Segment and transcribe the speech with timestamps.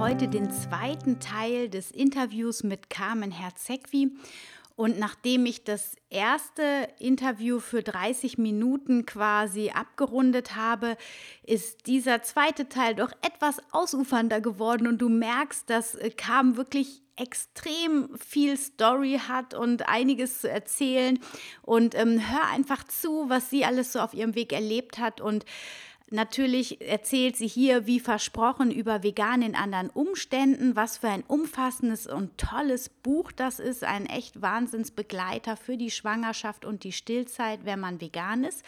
[0.00, 4.10] Heute den zweiten Teil des Interviews mit Carmen Herzegwi.
[4.74, 10.96] Und nachdem ich das erste Interview für 30 Minuten quasi abgerundet habe,
[11.42, 18.08] ist dieser zweite Teil doch etwas ausufernder geworden und du merkst, dass Carmen wirklich extrem
[18.16, 21.18] viel Story hat und einiges zu erzählen.
[21.60, 25.44] Und ähm, hör einfach zu, was sie alles so auf ihrem Weg erlebt hat und
[26.12, 32.08] Natürlich erzählt sie hier, wie versprochen, über Vegan in anderen Umständen, was für ein umfassendes
[32.08, 37.78] und tolles Buch das ist, ein echt Wahnsinnsbegleiter für die Schwangerschaft und die Stillzeit, wenn
[37.78, 38.64] man vegan ist.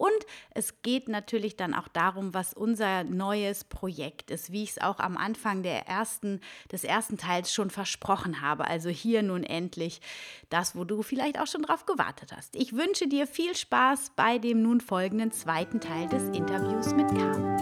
[0.00, 4.80] Und es geht natürlich dann auch darum, was unser neues Projekt ist, wie ich es
[4.80, 6.40] auch am Anfang der ersten,
[6.72, 8.66] des ersten Teils schon versprochen habe.
[8.66, 10.00] Also hier nun endlich
[10.48, 12.56] das, wo du vielleicht auch schon drauf gewartet hast.
[12.56, 17.58] Ich wünsche dir viel Spaß bei dem nun folgenden zweiten Teil des Interviews mit Carmen.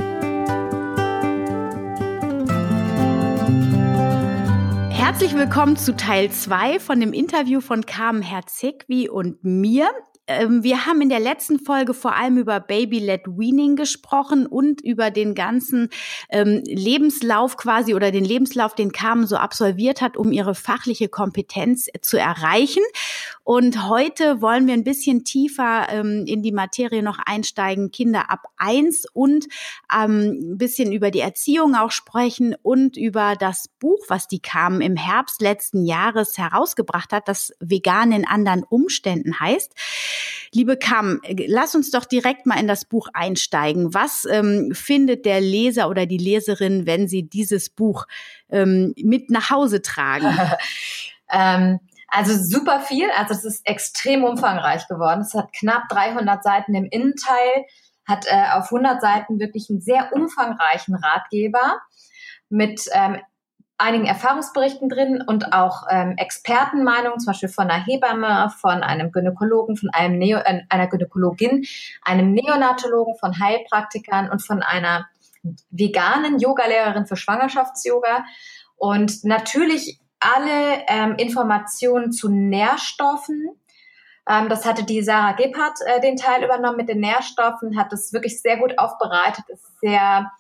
[4.92, 9.90] Herzlich willkommen zu Teil 2 von dem Interview von Carmen Herzegwi und mir.
[10.28, 15.10] Ähm, wir haben in der letzten Folge vor allem über Baby-led Weaning gesprochen und über
[15.10, 15.88] den ganzen
[16.28, 21.88] ähm, Lebenslauf quasi oder den Lebenslauf, den Carmen so absolviert hat, um ihre fachliche Kompetenz
[22.02, 22.82] zu erreichen.
[23.42, 28.44] Und heute wollen wir ein bisschen tiefer ähm, in die Materie noch einsteigen, Kinder ab
[28.58, 29.46] eins und
[29.90, 34.82] ähm, ein bisschen über die Erziehung auch sprechen und über das Buch, was die Carmen
[34.82, 39.72] im Herbst letzten Jahres herausgebracht hat, das Vegan in anderen Umständen heißt.
[40.52, 43.94] Liebe Kam, lass uns doch direkt mal in das Buch einsteigen.
[43.94, 48.06] Was ähm, findet der Leser oder die Leserin, wenn sie dieses Buch
[48.50, 50.36] ähm, mit nach Hause tragen?
[51.30, 53.08] ähm, also super viel.
[53.16, 55.20] Also es ist extrem umfangreich geworden.
[55.20, 57.66] Es hat knapp 300 Seiten im Innenteil,
[58.06, 61.78] hat äh, auf 100 Seiten wirklich einen sehr umfangreichen Ratgeber
[62.48, 63.18] mit ähm,
[63.78, 69.76] einigen Erfahrungsberichten drin und auch ähm, Expertenmeinungen, zum Beispiel von einer Hebamme, von einem Gynäkologen,
[69.76, 71.64] von einem Neo, äh, einer Gynäkologin,
[72.02, 75.06] einem Neonatologen, von Heilpraktikern und von einer
[75.70, 78.24] veganen Yogalehrerin für Schwangerschafts-Yoga.
[78.76, 83.50] Und natürlich alle ähm, Informationen zu Nährstoffen.
[84.28, 88.12] Ähm, das hatte die Sarah Gebhardt äh, den Teil übernommen mit den Nährstoffen, hat es
[88.12, 90.32] wirklich sehr gut aufbereitet, ist sehr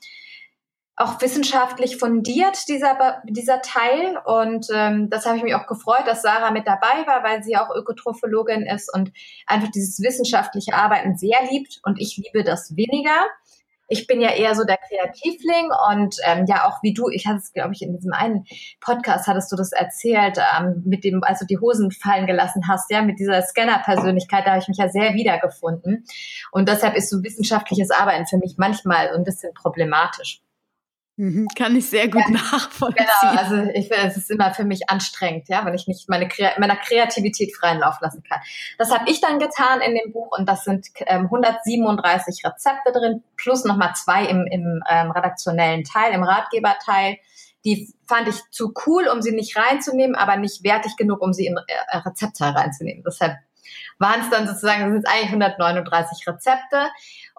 [0.98, 4.18] auch wissenschaftlich fundiert, dieser, dieser Teil.
[4.24, 7.56] Und ähm, das habe ich mich auch gefreut, dass Sarah mit dabei war, weil sie
[7.56, 9.12] auch Ökotrophologin ist und
[9.46, 11.78] einfach dieses wissenschaftliche Arbeiten sehr liebt.
[11.84, 13.14] Und ich liebe das weniger.
[13.90, 17.38] Ich bin ja eher so der Kreativling und ähm, ja auch wie du, ich hatte
[17.38, 18.44] es, glaube ich, in diesem einen
[18.80, 22.90] Podcast hattest du das erzählt, ähm, mit dem, als du die Hosen fallen gelassen hast,
[22.90, 26.04] ja, mit dieser Scanner-Persönlichkeit, da habe ich mich ja sehr wiedergefunden.
[26.52, 30.42] Und deshalb ist so wissenschaftliches Arbeiten für mich manchmal so ein bisschen problematisch.
[31.18, 33.04] Mhm, kann ich sehr gut ja, nachvollziehen.
[33.20, 36.76] Genau, also ich es ist immer für mich anstrengend, ja, wenn ich nicht meine meiner
[36.76, 38.38] Kreativität freien Lauf lassen kann.
[38.78, 43.24] Das habe ich dann getan in dem Buch und das sind ähm, 137 Rezepte drin,
[43.36, 47.18] plus nochmal zwei im, im ähm, redaktionellen Teil, im Ratgeberteil.
[47.64, 51.46] Die fand ich zu cool, um sie nicht reinzunehmen, aber nicht wertig genug, um sie
[51.46, 53.02] in äh, Rezeptteil reinzunehmen.
[53.04, 53.38] Deshalb
[53.98, 56.88] waren es dann sozusagen, sind es eigentlich 139 Rezepte.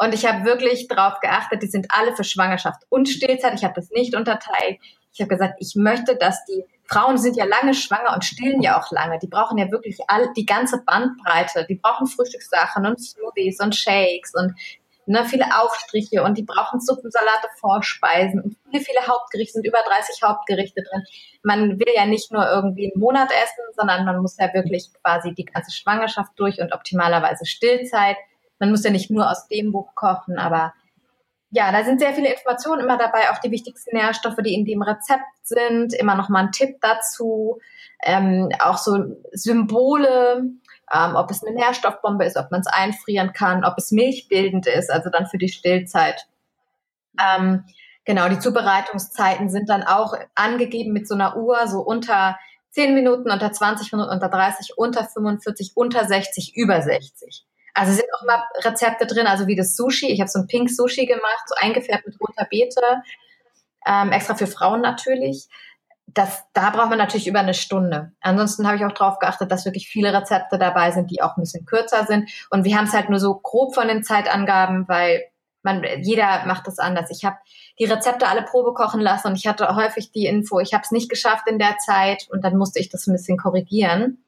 [0.02, 3.54] Und ich habe wirklich darauf geachtet, die sind alle für Schwangerschaft und Stillzeit.
[3.56, 4.80] Ich habe das nicht unterteilt.
[5.12, 8.80] Ich habe gesagt, ich möchte, dass die Frauen sind ja lange schwanger und stillen ja
[8.80, 9.20] auch lange.
[9.20, 11.66] Die brauchen ja wirklich all, die ganze Bandbreite.
[11.70, 14.54] Die brauchen Frühstückssachen und Smoothies und Shakes und
[15.06, 19.80] ne, viele Aufstriche und die brauchen Suppen, Salate, Vorspeisen und viele, viele Hauptgerichte, sind über
[19.86, 21.04] 30 Hauptgerichte drin.
[21.44, 25.34] Man will ja nicht nur irgendwie einen Monat essen, sondern man muss ja wirklich quasi
[25.34, 28.18] die ganze Schwangerschaft durch und optimalerweise Stillzeit.
[28.60, 30.74] Man muss ja nicht nur aus dem Buch kochen, aber
[31.52, 34.84] ja, da sind sehr viele Informationen immer dabei, auch die wichtigsten Nährstoffe, die in dem
[34.84, 37.60] Rezept sind, immer noch mal ein Tipp dazu,
[38.04, 40.44] ähm, auch so Symbole,
[40.94, 44.92] ähm, ob es eine Nährstoffbombe ist, ob man es einfrieren kann, ob es milchbildend ist,
[44.92, 46.28] also dann für die Stillzeit.
[47.20, 47.66] Ähm,
[48.06, 52.38] genau, die Zubereitungszeiten sind dann auch angegeben mit so einer Uhr, so unter
[52.72, 57.46] 10 Minuten, unter 20 Minuten, unter 30, unter 45, unter 60, über 60.
[57.74, 60.12] Also sind auch mal Rezepte drin, also wie das Sushi.
[60.12, 62.82] Ich habe so ein Pink Sushi gemacht, so eingefärbt mit roter Beete,
[63.86, 65.48] ähm, extra für Frauen natürlich
[66.14, 68.12] das, da braucht man natürlich über eine Stunde.
[68.22, 71.42] Ansonsten habe ich auch darauf geachtet, dass wirklich viele Rezepte dabei sind, die auch ein
[71.42, 72.30] bisschen kürzer sind.
[72.50, 75.24] Und wir haben es halt nur so grob von den Zeitangaben, weil
[75.62, 77.10] man, jeder macht das anders.
[77.12, 77.38] Ich habe
[77.80, 80.92] die Rezepte alle Probe kochen lassen und ich hatte häufig die Info, ich habe es
[80.92, 84.24] nicht geschafft in der Zeit und dann musste ich das ein bisschen korrigieren.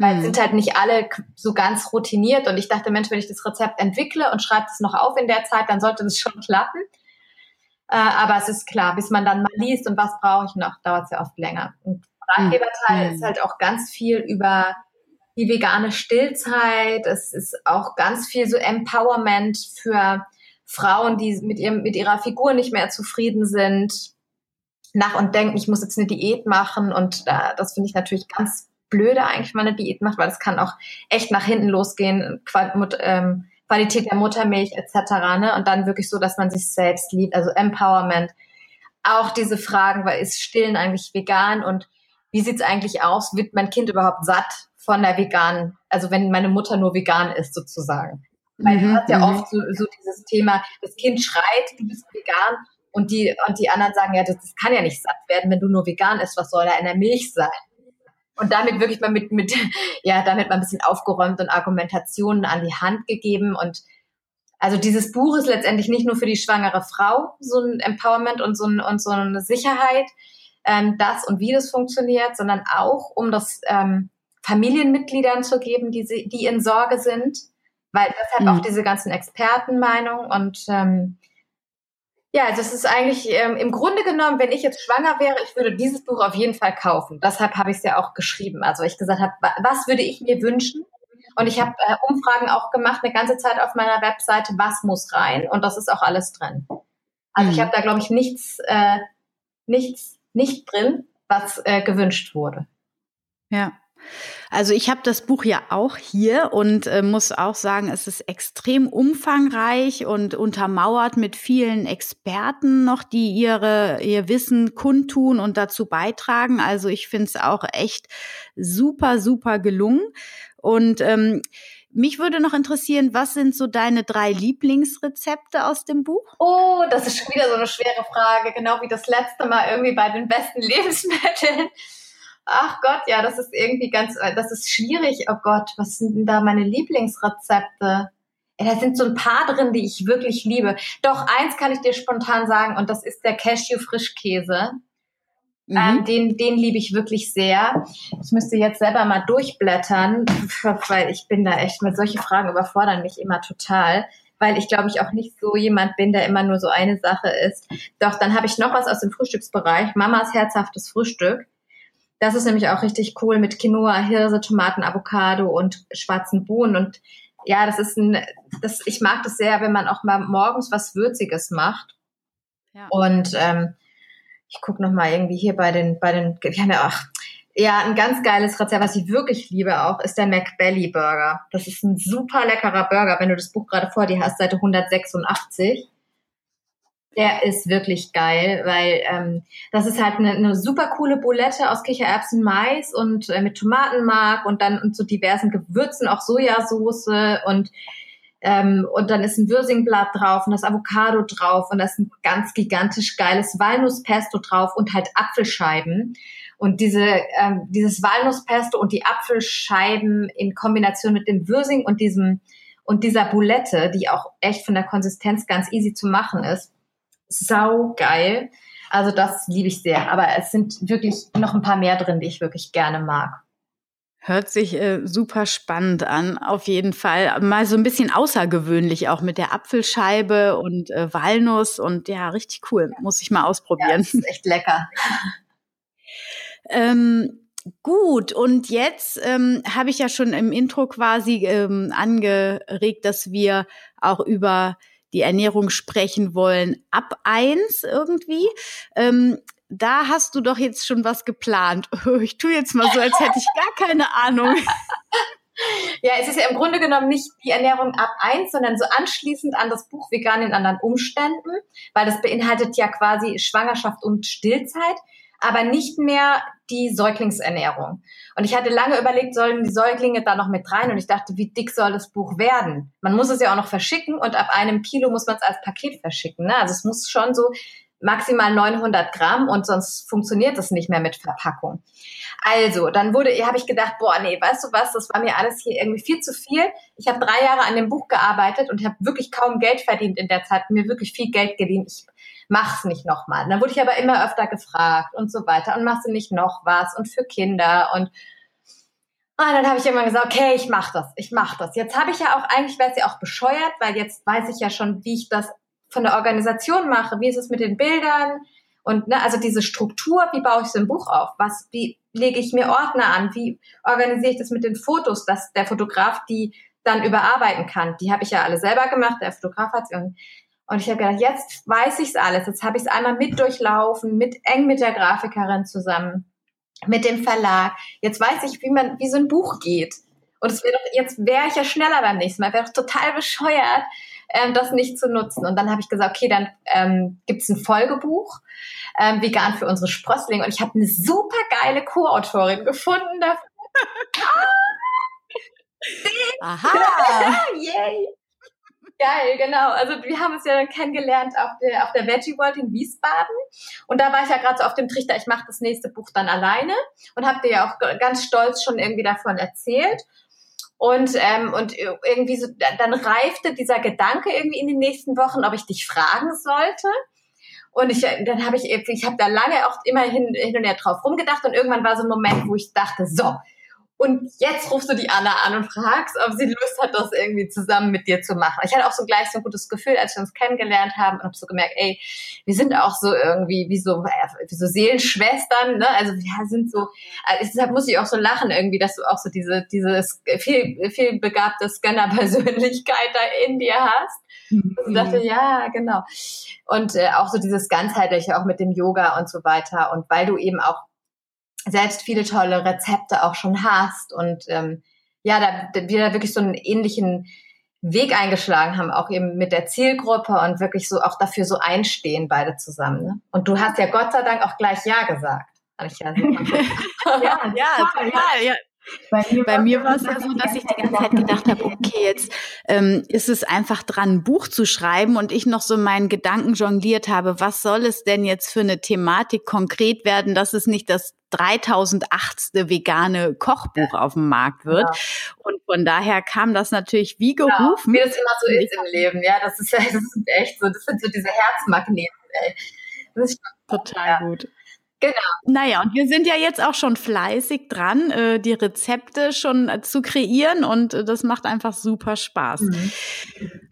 [0.00, 0.22] Weil mhm.
[0.22, 3.78] sind halt nicht alle so ganz routiniert und ich dachte, Mensch, wenn ich das Rezept
[3.78, 6.80] entwickle und schreibe es noch auf in der Zeit, dann sollte das schon klappen.
[7.88, 10.80] Äh, aber es ist klar, bis man dann mal liest und was brauche ich noch,
[10.82, 11.74] dauert es ja oft länger.
[11.82, 13.14] Und Ratgeberteil mhm.
[13.14, 14.74] ist halt auch ganz viel über
[15.36, 17.04] die vegane Stillzeit.
[17.04, 20.24] Es ist auch ganz viel so Empowerment für
[20.64, 23.92] Frauen, die mit ihrem, mit ihrer Figur nicht mehr zufrieden sind,
[24.94, 26.90] nach und denken, ich muss jetzt eine Diät machen.
[26.90, 30.28] Und äh, das finde ich natürlich ganz blöde eigentlich, wenn man eine Diät macht, weil
[30.28, 30.72] das kann auch
[31.08, 32.42] echt nach hinten losgehen.
[33.00, 35.12] Ähm, Qualität der Muttermilch etc.
[35.38, 35.54] Ne?
[35.56, 38.32] Und dann wirklich so, dass man sich selbst liebt, also Empowerment.
[39.04, 41.88] Auch diese Fragen, weil ist Stillen eigentlich vegan und
[42.32, 43.34] wie sieht's eigentlich aus?
[43.34, 47.54] Wird mein Kind überhaupt satt von der veganen, also wenn meine Mutter nur vegan ist
[47.54, 48.24] sozusagen?
[48.58, 49.24] Weil mhm, hat ja mhm.
[49.24, 52.56] oft so, so dieses Thema, das Kind schreit, du bist vegan
[52.90, 55.60] und die, und die anderen sagen, ja, das, das kann ja nicht satt werden, wenn
[55.60, 57.48] du nur vegan isst, was soll da in der Milch sein?
[58.40, 59.52] Und damit wirklich mal mit, mit,
[60.02, 63.82] ja, damit mal ein bisschen aufgeräumt und Argumentationen an die Hand gegeben und
[64.62, 68.56] also dieses Buch ist letztendlich nicht nur für die schwangere Frau so ein Empowerment und
[68.56, 70.04] so, ein, und so eine Sicherheit,
[70.66, 74.10] ähm, das und wie das funktioniert, sondern auch, um das ähm,
[74.42, 77.38] Familienmitgliedern zu geben, die, die in Sorge sind,
[77.92, 78.48] weil deshalb mhm.
[78.48, 81.18] auch diese ganzen Expertenmeinungen und ähm,
[82.32, 85.56] ja, also es ist eigentlich ähm, im Grunde genommen, wenn ich jetzt schwanger wäre, ich
[85.56, 87.20] würde dieses Buch auf jeden Fall kaufen.
[87.22, 88.62] Deshalb habe ich es ja auch geschrieben.
[88.62, 89.32] Also ich gesagt habe,
[89.62, 90.84] was würde ich mir wünschen?
[91.36, 95.12] Und ich habe äh, Umfragen auch gemacht, eine ganze Zeit auf meiner Webseite, was muss
[95.12, 95.48] rein?
[95.50, 96.66] Und das ist auch alles drin.
[97.32, 97.54] Also mhm.
[97.54, 98.98] ich habe da, glaube ich, nichts, äh,
[99.66, 102.66] nichts, nicht drin, was äh, gewünscht wurde.
[103.50, 103.72] Ja.
[104.50, 108.22] Also ich habe das Buch ja auch hier und äh, muss auch sagen, es ist
[108.22, 115.86] extrem umfangreich und untermauert mit vielen Experten noch, die ihre ihr Wissen kundtun und dazu
[115.86, 116.60] beitragen.
[116.60, 118.08] Also ich finde es auch echt
[118.56, 120.02] super, super gelungen.
[120.56, 121.42] Und ähm,
[121.92, 126.24] mich würde noch interessieren, was sind so deine drei Lieblingsrezepte aus dem Buch?
[126.38, 129.94] Oh, das ist schon wieder so eine schwere Frage, genau wie das letzte Mal irgendwie
[129.94, 131.68] bei den besten Lebensmitteln
[132.50, 135.26] ach Gott, ja, das ist irgendwie ganz, äh, das ist schwierig.
[135.30, 138.10] Oh Gott, was sind denn da meine Lieblingsrezepte?
[138.60, 140.76] Ja, da sind so ein paar drin, die ich wirklich liebe.
[141.00, 144.72] Doch, eins kann ich dir spontan sagen, und das ist der Cashew-Frischkäse.
[145.66, 145.76] Mhm.
[145.76, 147.84] Ähm, den, den liebe ich wirklich sehr.
[148.22, 150.26] Ich müsste jetzt selber mal durchblättern,
[150.88, 154.06] weil ich bin da echt mit solche Fragen überfordern mich immer total
[154.42, 157.28] weil ich glaube ich auch nicht so jemand bin, der immer nur so eine Sache
[157.46, 157.68] ist.
[157.98, 161.46] Doch, dann habe ich noch was aus dem Frühstücksbereich, Mamas herzhaftes Frühstück.
[162.20, 166.76] Das ist nämlich auch richtig cool mit Quinoa, Hirse, Tomaten, Avocado und schwarzen Bohnen.
[166.76, 167.00] Und
[167.46, 168.22] ja, das ist ein,
[168.60, 171.96] das, ich mag das sehr, wenn man auch mal morgens was Würziges macht.
[172.74, 172.86] Ja.
[172.90, 173.74] Und ähm,
[174.48, 176.96] ich gucke noch mal irgendwie hier bei den, bei den, wir haben ja auch,
[177.54, 181.40] ja, ein ganz geiles Rezept, was ich wirklich liebe auch, ist der McBelly Burger.
[181.50, 184.56] Das ist ein super leckerer Burger, wenn du das Buch gerade vor dir hast, Seite
[184.56, 185.88] 186
[187.16, 191.82] der ist wirklich geil, weil ähm, das ist halt eine, eine super coole Boulette aus
[191.82, 197.70] Kichererbsen, Mais und äh, mit Tomatenmark und dann und so diversen Gewürzen, auch Sojasauce und
[198.42, 202.10] ähm, und dann ist ein Würsingblatt drauf und das Avocado drauf und das ist ein
[202.22, 206.14] ganz gigantisch geiles Walnusspesto drauf und halt Apfelscheiben.
[206.56, 207.04] Und diese,
[207.40, 212.40] ähm, dieses Walnusspesto und die Apfelscheiben in Kombination mit dem Würsing und diesem
[212.84, 216.72] und dieser Boulette, die auch echt von der Konsistenz ganz easy zu machen ist,
[217.30, 218.50] sau geil.
[218.90, 220.12] Also das liebe ich sehr.
[220.12, 223.42] Aber es sind wirklich noch ein paar mehr drin, die ich wirklich gerne mag.
[224.22, 227.40] Hört sich äh, super spannend an, auf jeden Fall.
[227.40, 232.70] Mal so ein bisschen außergewöhnlich auch mit der Apfelscheibe und äh, Walnuss und ja, richtig
[232.70, 232.92] cool.
[233.00, 233.90] Muss ich mal ausprobieren.
[233.90, 234.90] Ja, das ist echt lecker.
[236.68, 237.48] ähm,
[237.82, 243.66] gut, und jetzt ähm, habe ich ja schon im Intro quasi ähm, angeregt, dass wir
[244.02, 244.76] auch über
[245.12, 248.48] die Ernährung sprechen wollen, ab eins irgendwie.
[248.96, 249.38] Ähm,
[249.68, 251.88] da hast du doch jetzt schon was geplant.
[252.22, 254.56] Ich tue jetzt mal so, als hätte ich gar keine Ahnung.
[256.02, 259.54] Ja, es ist ja im Grunde genommen nicht die Ernährung ab eins, sondern so anschließend
[259.54, 261.50] an das Buch Vegan in anderen Umständen,
[261.92, 264.96] weil das beinhaltet ja quasi Schwangerschaft und Stillzeit
[265.40, 268.02] aber nicht mehr die Säuglingsernährung.
[268.36, 270.90] Und ich hatte lange überlegt, sollen die Säuglinge da noch mit rein?
[270.90, 272.92] Und ich dachte, wie dick soll das Buch werden?
[273.00, 275.56] Man muss es ja auch noch verschicken und ab einem Kilo muss man es als
[275.64, 276.46] Paket verschicken.
[276.46, 276.56] Ne?
[276.56, 277.50] Also es muss schon so
[278.00, 281.82] maximal 900 Gramm und sonst funktioniert das nicht mehr mit Verpackung.
[282.42, 285.60] Also, dann wurde, habe ich gedacht, boah, nee, weißt du was, das war mir alles
[285.62, 286.62] hier irgendwie viel zu viel.
[286.96, 290.28] Ich habe drei Jahre an dem Buch gearbeitet und habe wirklich kaum Geld verdient in
[290.28, 291.84] der Zeit, mir wirklich viel Geld geliehen.
[291.86, 292.06] Ich
[292.50, 293.48] mach's nicht nochmal.
[293.48, 296.62] Dann wurde ich aber immer öfter gefragt und so weiter und machst du nicht noch
[296.64, 298.10] was und für Kinder und
[299.40, 301.74] und dann habe ich immer gesagt, okay, ich mache das, ich mache das.
[301.74, 304.60] Jetzt habe ich ja auch, eigentlich wäre es ja auch bescheuert, weil jetzt weiß ich
[304.60, 305.48] ja schon, wie ich das
[305.88, 307.20] von der Organisation mache.
[307.20, 308.42] Wie ist es mit den Bildern?
[308.82, 311.30] Und ne, also diese Struktur, wie baue ich so ein Buch auf?
[311.38, 313.30] Was, wie lege ich mir Ordner an?
[313.32, 316.54] Wie organisiere ich das mit den Fotos, dass der Fotograf die
[316.84, 317.96] dann überarbeiten kann?
[317.98, 320.16] Die habe ich ja alle selber gemacht, der Fotograf hat und
[320.70, 322.46] und ich habe gedacht, jetzt weiß ich es alles.
[322.46, 326.30] Jetzt habe ich es einmal mit durchlaufen, mit eng mit der Grafikerin zusammen
[326.86, 327.72] mit dem Verlag.
[328.00, 329.96] Jetzt weiß ich, wie man, wie so ein Buch geht.
[330.40, 332.52] Und es wäre doch, jetzt wäre ich ja schneller beim nächsten Mal.
[332.52, 333.82] Wäre doch total bescheuert,
[334.32, 335.44] ähm, das nicht zu nutzen.
[335.44, 338.38] Und dann habe ich gesagt, okay, dann ähm, gibt es ein Folgebuch,
[338.98, 340.44] ähm, vegan für unsere Sprösslinge.
[340.44, 343.48] Und ich habe eine super geile Co-Autorin gefunden dafür.
[346.42, 347.46] Aha!
[347.56, 348.19] Yay!
[349.00, 349.70] Geil, genau.
[349.70, 353.34] Also wir haben uns ja dann kennengelernt auf der, auf der Veggie World in Wiesbaden.
[353.86, 356.10] Und da war ich ja gerade so auf dem Trichter, ich mache das nächste Buch
[356.12, 356.74] dann alleine
[357.14, 360.02] und habe dir ja auch ganz stolz schon irgendwie davon erzählt.
[360.76, 365.54] Und, ähm, und irgendwie so, dann reifte dieser Gedanke irgendwie in den nächsten Wochen, ob
[365.54, 366.88] ich dich fragen sollte.
[367.72, 370.76] Und ich, dann habe ich, ich habe da lange auch immer hin, hin und her
[370.78, 373.34] drauf rumgedacht und irgendwann war so ein Moment, wo ich dachte, so,
[374.00, 377.50] und jetzt rufst du die Anna an und fragst, ob sie Lust hat, das irgendwie
[377.50, 378.62] zusammen mit dir zu machen.
[378.64, 381.24] Ich hatte auch so gleich so ein gutes Gefühl, als wir uns kennengelernt haben und
[381.24, 382.00] habe so gemerkt, ey,
[382.46, 385.86] wir sind auch so irgendwie wie so, wie so Seelenschwestern, ne?
[385.98, 386.88] Also wir sind so,
[387.26, 390.90] also deshalb muss ich auch so lachen irgendwie, dass du auch so diese, dieses viel,
[390.90, 394.22] viel begabte Scanner-Persönlichkeit da in dir hast.
[394.48, 394.76] Mhm.
[394.86, 396.04] Und dachte, ja, genau.
[396.64, 399.92] Und äh, auch so dieses ganzheitliche, auch mit dem Yoga und so weiter.
[399.92, 400.89] Und weil du eben auch
[401.68, 404.82] selbst viele tolle Rezepte auch schon hast und ähm,
[405.22, 407.26] ja, da wir da wirklich so einen ähnlichen
[407.82, 412.28] Weg eingeschlagen haben, auch eben mit der Zielgruppe und wirklich so auch dafür so einstehen,
[412.28, 413.04] beide zusammen.
[413.04, 413.20] Ne?
[413.30, 415.46] Und du hast ja Gott sei Dank auch gleich Ja gesagt.
[415.98, 418.54] Ja, ja, ja, total, ja.
[419.10, 421.64] Bei mir, Bei mir war es ja so, dass ich die ganze Zeit gedacht habe,
[421.64, 422.32] okay, jetzt
[422.66, 426.54] ähm, ist es einfach dran, ein Buch zu schreiben und ich noch so meinen Gedanken
[426.54, 430.90] jongliert habe, was soll es denn jetzt für eine Thematik konkret werden, dass es nicht
[430.90, 432.68] das 3008.
[432.68, 434.88] vegane Kochbuch auf dem Markt wird.
[434.94, 435.34] Ja.
[435.38, 437.94] Und von daher kam das natürlich wie gerufen.
[437.94, 440.66] Ja, wie das immer so ist im Leben, ja, das ist, das ist echt so,
[440.66, 442.54] das sind so diese Herzmagneten, ey.
[443.14, 444.18] Das ist total ja.
[444.18, 444.48] gut.
[445.00, 445.14] Genau.
[445.46, 449.80] Naja, und wir sind ja jetzt auch schon fleißig dran, äh, die Rezepte schon äh,
[449.80, 452.60] zu kreieren und äh, das macht einfach super Spaß.
[452.60, 452.92] Mhm.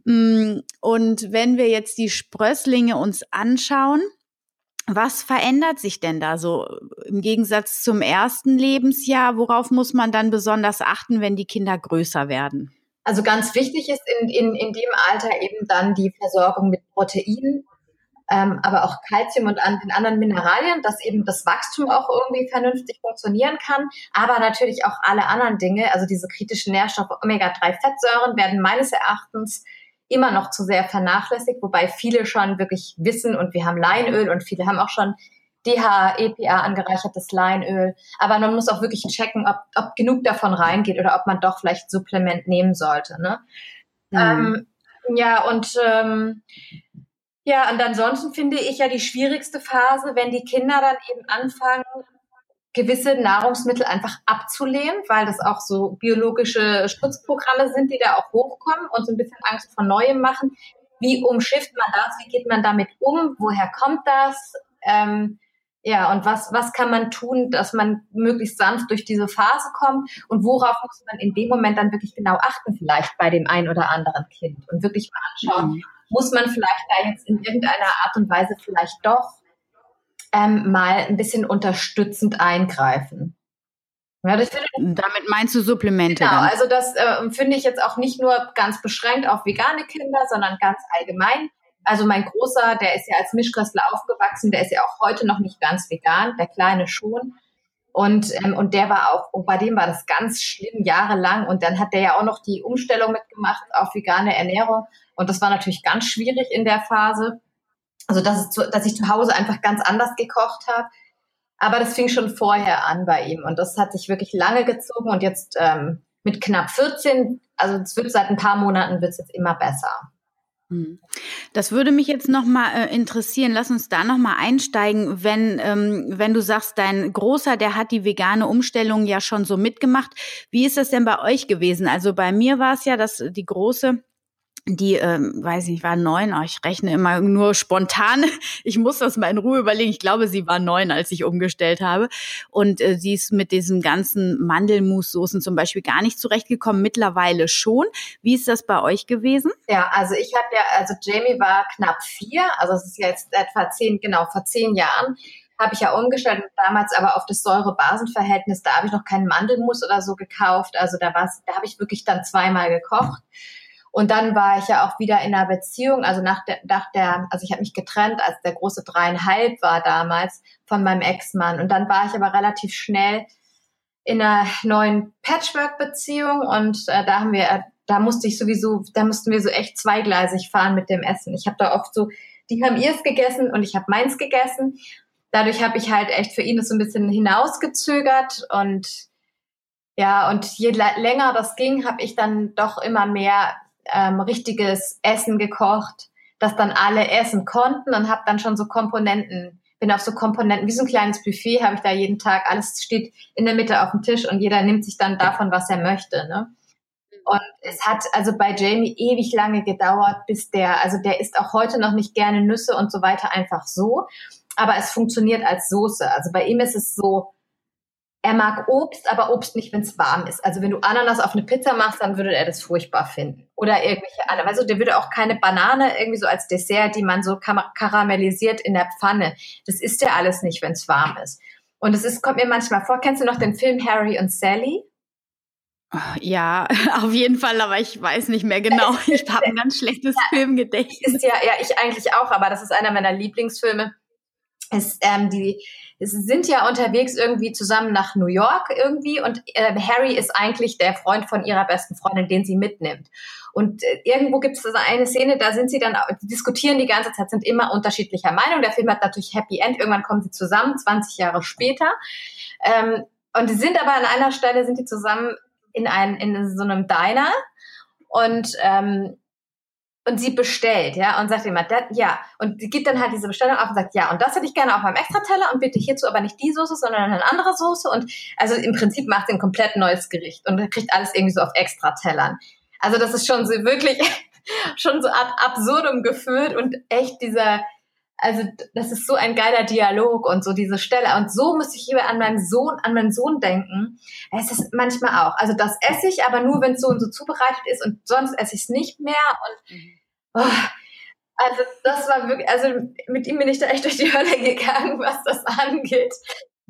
[0.04, 4.00] Mm, und wenn wir jetzt die Sprösslinge uns anschauen,
[4.88, 6.66] was verändert sich denn da so
[7.04, 9.36] im Gegensatz zum ersten Lebensjahr?
[9.36, 12.72] Worauf muss man dann besonders achten, wenn die Kinder größer werden?
[13.04, 17.64] Also ganz wichtig ist in, in, in dem Alter eben dann die Versorgung mit Proteinen
[18.30, 22.48] ähm, aber auch Kalzium und an den anderen Mineralien, dass eben das Wachstum auch irgendwie
[22.50, 23.88] vernünftig funktionieren kann.
[24.12, 29.64] Aber natürlich auch alle anderen Dinge, also diese kritischen Nährstoffe Omega-3-Fettsäuren werden meines Erachtens
[30.08, 34.42] immer noch zu sehr vernachlässigt, wobei viele schon wirklich wissen und wir haben Leinöl und
[34.42, 35.14] viele haben auch schon
[35.66, 37.94] DHA, EPA angereichertes Leinöl.
[38.18, 41.60] Aber man muss auch wirklich checken, ob, ob genug davon reingeht oder ob man doch
[41.60, 43.20] vielleicht Supplement nehmen sollte.
[43.20, 43.40] Ne?
[44.10, 44.18] Mhm.
[44.18, 44.66] Ähm,
[45.16, 46.42] ja, und ähm,
[47.44, 51.84] ja, und ansonsten finde ich ja die schwierigste Phase, wenn die Kinder dann eben anfangen,
[52.74, 58.88] gewisse Nahrungsmittel einfach abzulehnen, weil das auch so biologische Schutzprogramme sind, die da auch hochkommen
[58.90, 60.52] und so ein bisschen Angst vor Neuem machen.
[61.00, 62.16] Wie umschifft man das?
[62.24, 63.36] Wie geht man damit um?
[63.38, 64.52] Woher kommt das?
[64.82, 65.38] Ähm,
[65.82, 70.10] ja, und was, was kann man tun, dass man möglichst sanft durch diese Phase kommt?
[70.28, 73.68] Und worauf muss man in dem Moment dann wirklich genau achten, vielleicht bei dem einen
[73.68, 74.58] oder anderen Kind?
[74.70, 78.54] Und wirklich mal anschauen, mhm muss man vielleicht da jetzt in irgendeiner Art und Weise
[78.62, 79.38] vielleicht doch
[80.32, 83.36] ähm, mal ein bisschen unterstützend eingreifen.
[84.24, 86.24] Ja, das finde Damit meinst du Supplemente?
[86.24, 86.50] Genau, dann?
[86.50, 90.58] also das äh, finde ich jetzt auch nicht nur ganz beschränkt auf vegane Kinder, sondern
[90.60, 91.50] ganz allgemein.
[91.84, 95.38] Also mein Großer, der ist ja als Mischköstler aufgewachsen, der ist ja auch heute noch
[95.38, 97.34] nicht ganz vegan, der Kleine schon.
[97.92, 101.46] Und, ähm, und der war auch, und bei dem war das ganz schlimm, jahrelang.
[101.46, 104.84] Und dann hat der ja auch noch die Umstellung mitgemacht auf vegane Ernährung.
[105.14, 107.40] Und das war natürlich ganz schwierig in der Phase.
[108.08, 110.88] Also, dass, zu, dass ich zu Hause einfach ganz anders gekocht habe.
[111.58, 113.44] Aber das fing schon vorher an bei ihm.
[113.44, 115.10] Und das hat sich wirklich lange gezogen.
[115.10, 119.18] Und jetzt ähm, mit knapp 14, also es wird seit ein paar Monaten wird es
[119.18, 119.90] jetzt immer besser.
[120.70, 121.00] Hm.
[121.54, 123.52] Das würde mich jetzt noch mal äh, interessieren.
[123.52, 127.90] Lass uns da noch mal einsteigen, wenn ähm, wenn du sagst, dein großer, der hat
[127.90, 130.10] die vegane Umstellung ja schon so mitgemacht.
[130.50, 131.88] Wie ist das denn bei euch gewesen?
[131.88, 134.02] Also bei mir war es ja, dass die große
[134.76, 138.24] die, ähm, weiß ich nicht, war neun, aber ich rechne immer nur spontan.
[138.64, 139.90] Ich muss das mal in Ruhe überlegen.
[139.90, 142.08] Ich glaube, sie war neun, als ich umgestellt habe.
[142.50, 146.82] Und äh, sie ist mit diesen ganzen Mandelmussoßen zum Beispiel gar nicht zurechtgekommen.
[146.82, 147.86] Mittlerweile schon.
[148.20, 149.52] Wie ist das bei euch gewesen?
[149.68, 153.70] Ja, also ich habe ja, also Jamie war knapp vier, also es ist jetzt etwa
[153.70, 155.16] zehn, genau, vor zehn Jahren
[155.58, 159.82] habe ich ja umgestellt, damals aber auf das Säure-Basen-Verhältnis, da habe ich noch keinen Mandelmus
[159.84, 160.76] oder so gekauft.
[160.78, 163.22] Also da war da habe ich wirklich dann zweimal gekocht.
[163.90, 167.26] Und dann war ich ja auch wieder in einer Beziehung, also nach der, nach der
[167.30, 171.60] also ich habe mich getrennt, als der große dreieinhalb war damals von meinem Ex-Mann.
[171.60, 173.26] Und dann war ich aber relativ schnell
[174.04, 179.30] in einer neuen Patchwork-Beziehung und äh, da haben wir, da musste ich sowieso, da mussten
[179.30, 181.34] wir so echt zweigleisig fahren mit dem Essen.
[181.34, 182.08] Ich habe da oft so,
[182.48, 184.78] die haben ihrs gegessen und ich habe meins gegessen.
[185.30, 188.88] Dadurch habe ich halt echt für ihn das so ein bisschen hinausgezögert und
[189.96, 193.56] ja, und je länger das ging, habe ich dann doch immer mehr
[193.92, 199.60] ähm, richtiges Essen gekocht, das dann alle essen konnten und habe dann schon so Komponenten,
[199.80, 202.82] bin auf so Komponenten, wie so ein kleines Buffet habe ich da jeden Tag, alles
[202.82, 205.78] steht in der Mitte auf dem Tisch und jeder nimmt sich dann davon, was er
[205.78, 206.26] möchte.
[206.28, 206.48] Ne?
[207.24, 211.52] Und es hat also bei Jamie ewig lange gedauert, bis der, also der isst auch
[211.52, 214.06] heute noch nicht gerne Nüsse und so weiter einfach so,
[214.56, 216.10] aber es funktioniert als Soße.
[216.10, 217.34] Also bei ihm ist es so,
[218.22, 220.44] er mag Obst, aber Obst nicht, wenn es warm ist.
[220.44, 223.48] Also wenn du Ananas auf eine Pizza machst, dann würde er das furchtbar finden.
[223.54, 224.48] Oder irgendwelche andere.
[224.48, 228.74] Also der würde auch keine Banane irgendwie so als Dessert, die man so karamellisiert in
[228.74, 229.36] der Pfanne.
[229.66, 231.40] Das isst er alles nicht, wenn es warm ist.
[231.78, 234.82] Und es ist, kommt mir manchmal vor, kennst du noch den Film Harry und Sally?
[236.20, 236.66] Ja,
[237.02, 238.96] auf jeden Fall, aber ich weiß nicht mehr genau.
[239.06, 241.14] Ich habe ein ganz schlechtes ja, Filmgedächtnis.
[241.14, 243.94] Ist ja, ja, ich eigentlich auch, aber das ist einer meiner Lieblingsfilme.
[244.70, 245.64] Ist ähm, die
[246.00, 250.94] sind ja unterwegs irgendwie zusammen nach New York irgendwie und äh, Harry ist eigentlich der
[250.94, 253.08] Freund von ihrer besten Freundin, den sie mitnimmt.
[253.52, 256.86] Und äh, irgendwo gibt es also eine Szene, da sind sie dann, die diskutieren die
[256.86, 258.62] ganze Zeit, sind immer unterschiedlicher Meinung.
[258.62, 261.90] Der Film hat natürlich Happy End, irgendwann kommen sie zusammen, 20 Jahre später.
[262.62, 263.04] Ähm,
[263.36, 265.34] und die sind aber an einer Stelle, sind die zusammen
[265.72, 267.32] in, ein, in so einem Diner
[268.08, 269.18] und ähm,
[270.08, 273.28] und sie bestellt, ja, und sagt immer, das, ja, und sie gibt dann halt diese
[273.28, 275.78] Bestellung auf und sagt, ja, und das hätte ich gerne auf meinem Extrateller und bitte
[275.78, 277.90] hierzu aber nicht die Soße, sondern eine andere Soße.
[277.90, 281.42] Und also im Prinzip macht sie ein komplett neues Gericht und kriegt alles irgendwie so
[281.42, 282.38] auf Extratellern.
[282.80, 283.98] Also das ist schon so wirklich
[284.76, 287.60] schon so ab absurdum gefühlt und echt dieser,
[288.16, 288.44] also
[288.74, 291.16] das ist so ein geiler Dialog und so diese Stelle.
[291.18, 293.98] Und so muss ich hier an meinen Sohn, an meinen Sohn denken.
[294.32, 297.10] Es ist manchmal auch, also das esse ich, aber nur wenn es so und so
[297.10, 299.97] zubereitet ist und sonst esse ich es nicht mehr und mhm
[300.38, 300.68] Oh,
[301.36, 302.68] also das war wirklich, also
[303.08, 306.14] mit ihm bin ich da echt durch die Hölle gegangen, was das angeht.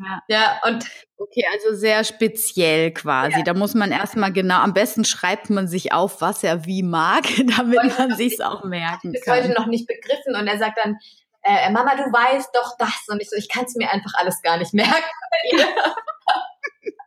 [0.01, 0.21] Ja.
[0.29, 3.39] ja, und okay, also sehr speziell quasi.
[3.39, 3.43] Ja.
[3.43, 7.25] Da muss man erstmal genau, am besten schreibt man sich auf, was er wie mag,
[7.57, 9.39] damit und man sich's auch merken bis kann.
[9.39, 10.97] heute noch nicht begriffen und er sagt dann,
[11.43, 14.41] äh, Mama, du weißt doch das und ich so, ich kann es mir einfach alles
[14.43, 14.93] gar nicht merken.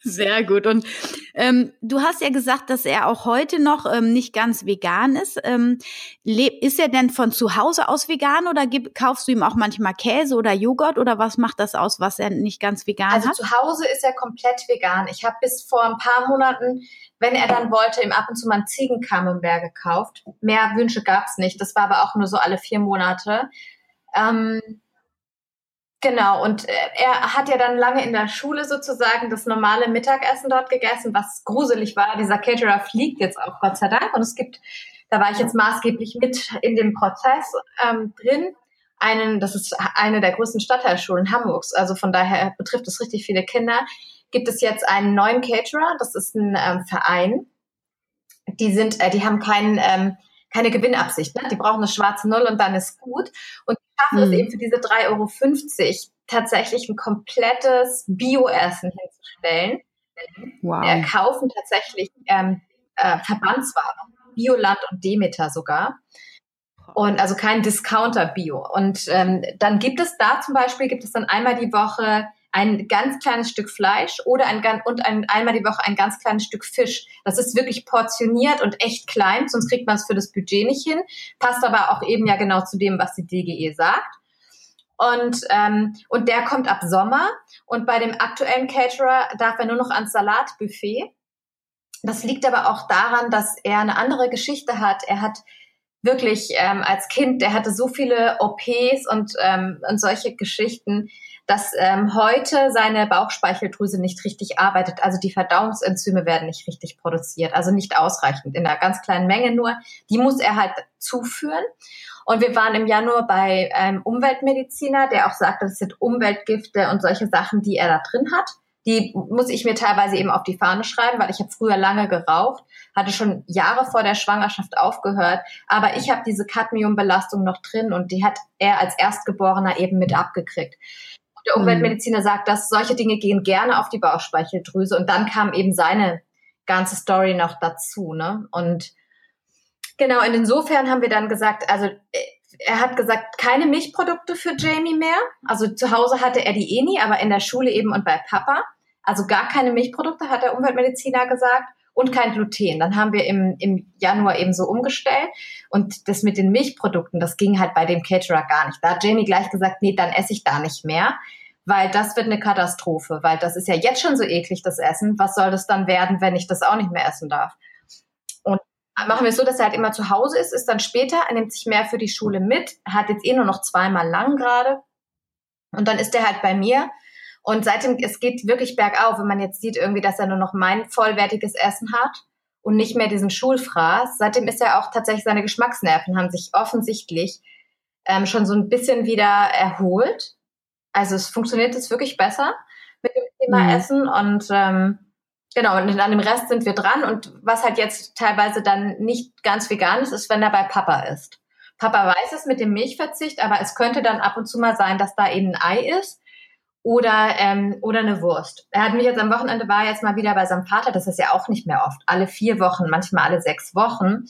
[0.00, 0.66] Sehr gut.
[0.66, 0.86] Und
[1.34, 5.40] ähm, du hast ja gesagt, dass er auch heute noch ähm, nicht ganz vegan ist.
[5.42, 5.78] Ähm,
[6.24, 9.94] ist er denn von zu Hause aus vegan oder gib, kaufst du ihm auch manchmal
[9.94, 13.40] Käse oder Joghurt oder was macht das aus, was er nicht ganz vegan also hat?
[13.40, 15.08] Also zu Hause ist er komplett vegan.
[15.10, 16.82] Ich habe bis vor ein paar Monaten,
[17.18, 20.24] wenn er dann wollte, ihm ab und zu mal einen Ziegencamembert gekauft.
[20.40, 21.60] Mehr Wünsche gab's nicht.
[21.60, 23.48] Das war aber auch nur so alle vier Monate.
[24.14, 24.60] Ähm,
[26.04, 30.50] Genau, und äh, er hat ja dann lange in der Schule sozusagen das normale Mittagessen
[30.50, 32.18] dort gegessen, was gruselig war.
[32.18, 34.14] Dieser Caterer fliegt jetzt auch, Gott sei Dank.
[34.14, 34.60] Und es gibt,
[35.08, 37.50] da war ich jetzt maßgeblich mit in dem Prozess
[37.82, 38.54] ähm, drin,
[38.98, 43.44] einen, das ist eine der größten Stadtteilschulen Hamburgs, also von daher betrifft es richtig viele
[43.44, 43.80] Kinder,
[44.30, 47.46] gibt es jetzt einen neuen Caterer, das ist ein ähm, Verein.
[48.60, 50.18] Die sind, äh, die haben keinen, ähm,
[50.52, 51.48] keine Gewinnabsicht, ne?
[51.50, 53.30] die brauchen eine schwarze Null und dann ist gut.
[53.64, 54.34] Und schaffen es mhm.
[54.34, 55.28] eben für diese 3,50 Euro
[56.26, 59.80] tatsächlich ein komplettes Bio-Essen hinzustellen.
[60.62, 60.82] Wow.
[60.82, 62.60] Wir kaufen tatsächlich ähm,
[62.96, 63.94] äh, Verbandsware,
[64.34, 65.98] Bioland und Demeter sogar.
[66.94, 68.64] Und also kein Discounter Bio.
[68.72, 72.86] Und ähm, dann gibt es da zum Beispiel, gibt es dann einmal die Woche ein
[72.86, 76.64] ganz kleines Stück Fleisch oder ein, und ein, einmal die Woche ein ganz kleines Stück
[76.64, 77.04] Fisch.
[77.24, 80.86] Das ist wirklich portioniert und echt klein, sonst kriegt man es für das Budget nicht
[80.86, 81.02] hin.
[81.40, 84.16] Passt aber auch eben ja genau zu dem, was die DGE sagt.
[84.96, 87.28] Und, ähm, und der kommt ab Sommer.
[87.66, 91.12] Und bei dem aktuellen Caterer darf er nur noch ans Salatbuffet.
[92.04, 95.02] Das liegt aber auch daran, dass er eine andere Geschichte hat.
[95.08, 95.38] Er hat
[96.04, 101.08] wirklich ähm, als Kind, der hatte so viele OPs und, ähm, und solche Geschichten,
[101.46, 105.02] dass ähm, heute seine Bauchspeicheldrüse nicht richtig arbeitet.
[105.02, 109.54] Also die Verdauungsenzyme werden nicht richtig produziert, also nicht ausreichend, in einer ganz kleinen Menge
[109.54, 109.76] nur.
[110.08, 111.64] Die muss er halt zuführen.
[112.24, 117.02] Und wir waren im Januar bei einem Umweltmediziner, der auch sagte, das sind Umweltgifte und
[117.02, 118.50] solche Sachen, die er da drin hat.
[118.86, 122.08] Die muss ich mir teilweise eben auf die Fahne schreiben, weil ich habe früher lange
[122.08, 127.92] geraucht, hatte schon Jahre vor der Schwangerschaft aufgehört, aber ich habe diese Cadmiumbelastung noch drin
[127.92, 130.76] und die hat er als Erstgeborener eben mit abgekriegt.
[131.46, 131.62] Der mhm.
[131.62, 136.22] Umweltmediziner sagt, dass solche Dinge gehen gerne auf die Bauchspeicheldrüse und dann kam eben seine
[136.66, 138.46] ganze Story noch dazu, ne?
[138.50, 138.92] Und
[139.98, 142.18] genau, und insofern haben wir dann gesagt, also äh,
[142.58, 145.16] er hat gesagt, keine Milchprodukte für Jamie mehr.
[145.46, 148.20] Also zu Hause hatte er die eh nie, aber in der Schule eben und bei
[148.28, 148.62] Papa.
[149.02, 151.64] Also gar keine Milchprodukte, hat der Umweltmediziner gesagt.
[151.96, 152.80] Und kein Gluten.
[152.80, 155.28] Dann haben wir im, im Januar eben so umgestellt.
[155.70, 158.80] Und das mit den Milchprodukten, das ging halt bei dem Caterer gar nicht.
[158.82, 161.14] Da hat Jamie gleich gesagt, nee, dann esse ich da nicht mehr.
[161.66, 163.20] Weil das wird eine Katastrophe.
[163.22, 165.16] Weil das ist ja jetzt schon so eklig, das Essen.
[165.18, 167.52] Was soll das dann werden, wenn ich das auch nicht mehr essen darf?
[168.96, 171.34] Machen wir es so, dass er halt immer zu Hause ist, ist dann später, er
[171.34, 174.80] nimmt sich mehr für die Schule mit, hat jetzt eh nur noch zweimal lang gerade.
[175.72, 176.88] Und dann ist er halt bei mir
[177.46, 180.54] und seitdem, es geht wirklich bergauf, wenn man jetzt sieht irgendwie, dass er nur noch
[180.54, 182.16] mein vollwertiges Essen hat
[182.62, 184.16] und nicht mehr diesen Schulfraß.
[184.16, 187.42] Seitdem ist er auch tatsächlich, seine Geschmacksnerven haben sich offensichtlich
[188.06, 190.36] ähm, schon so ein bisschen wieder erholt.
[190.94, 192.54] Also es funktioniert jetzt wirklich besser
[193.02, 193.68] mit dem Thema mhm.
[193.68, 194.98] Essen und ähm,
[195.54, 197.04] genau, und an dem Rest sind wir dran.
[197.04, 201.00] Und was halt jetzt teilweise dann nicht ganz vegan ist, ist, wenn er bei Papa
[201.02, 201.40] ist.
[201.78, 204.98] Papa weiß es mit dem Milchverzicht, aber es könnte dann ab und zu mal sein,
[204.98, 206.20] dass da eben ein Ei ist
[206.84, 208.68] oder, ähm, oder eine Wurst.
[208.70, 211.18] Er hat mich jetzt am Wochenende war jetzt mal wieder bei seinem Vater, das ist
[211.18, 214.26] ja auch nicht mehr oft, alle vier Wochen, manchmal alle sechs Wochen,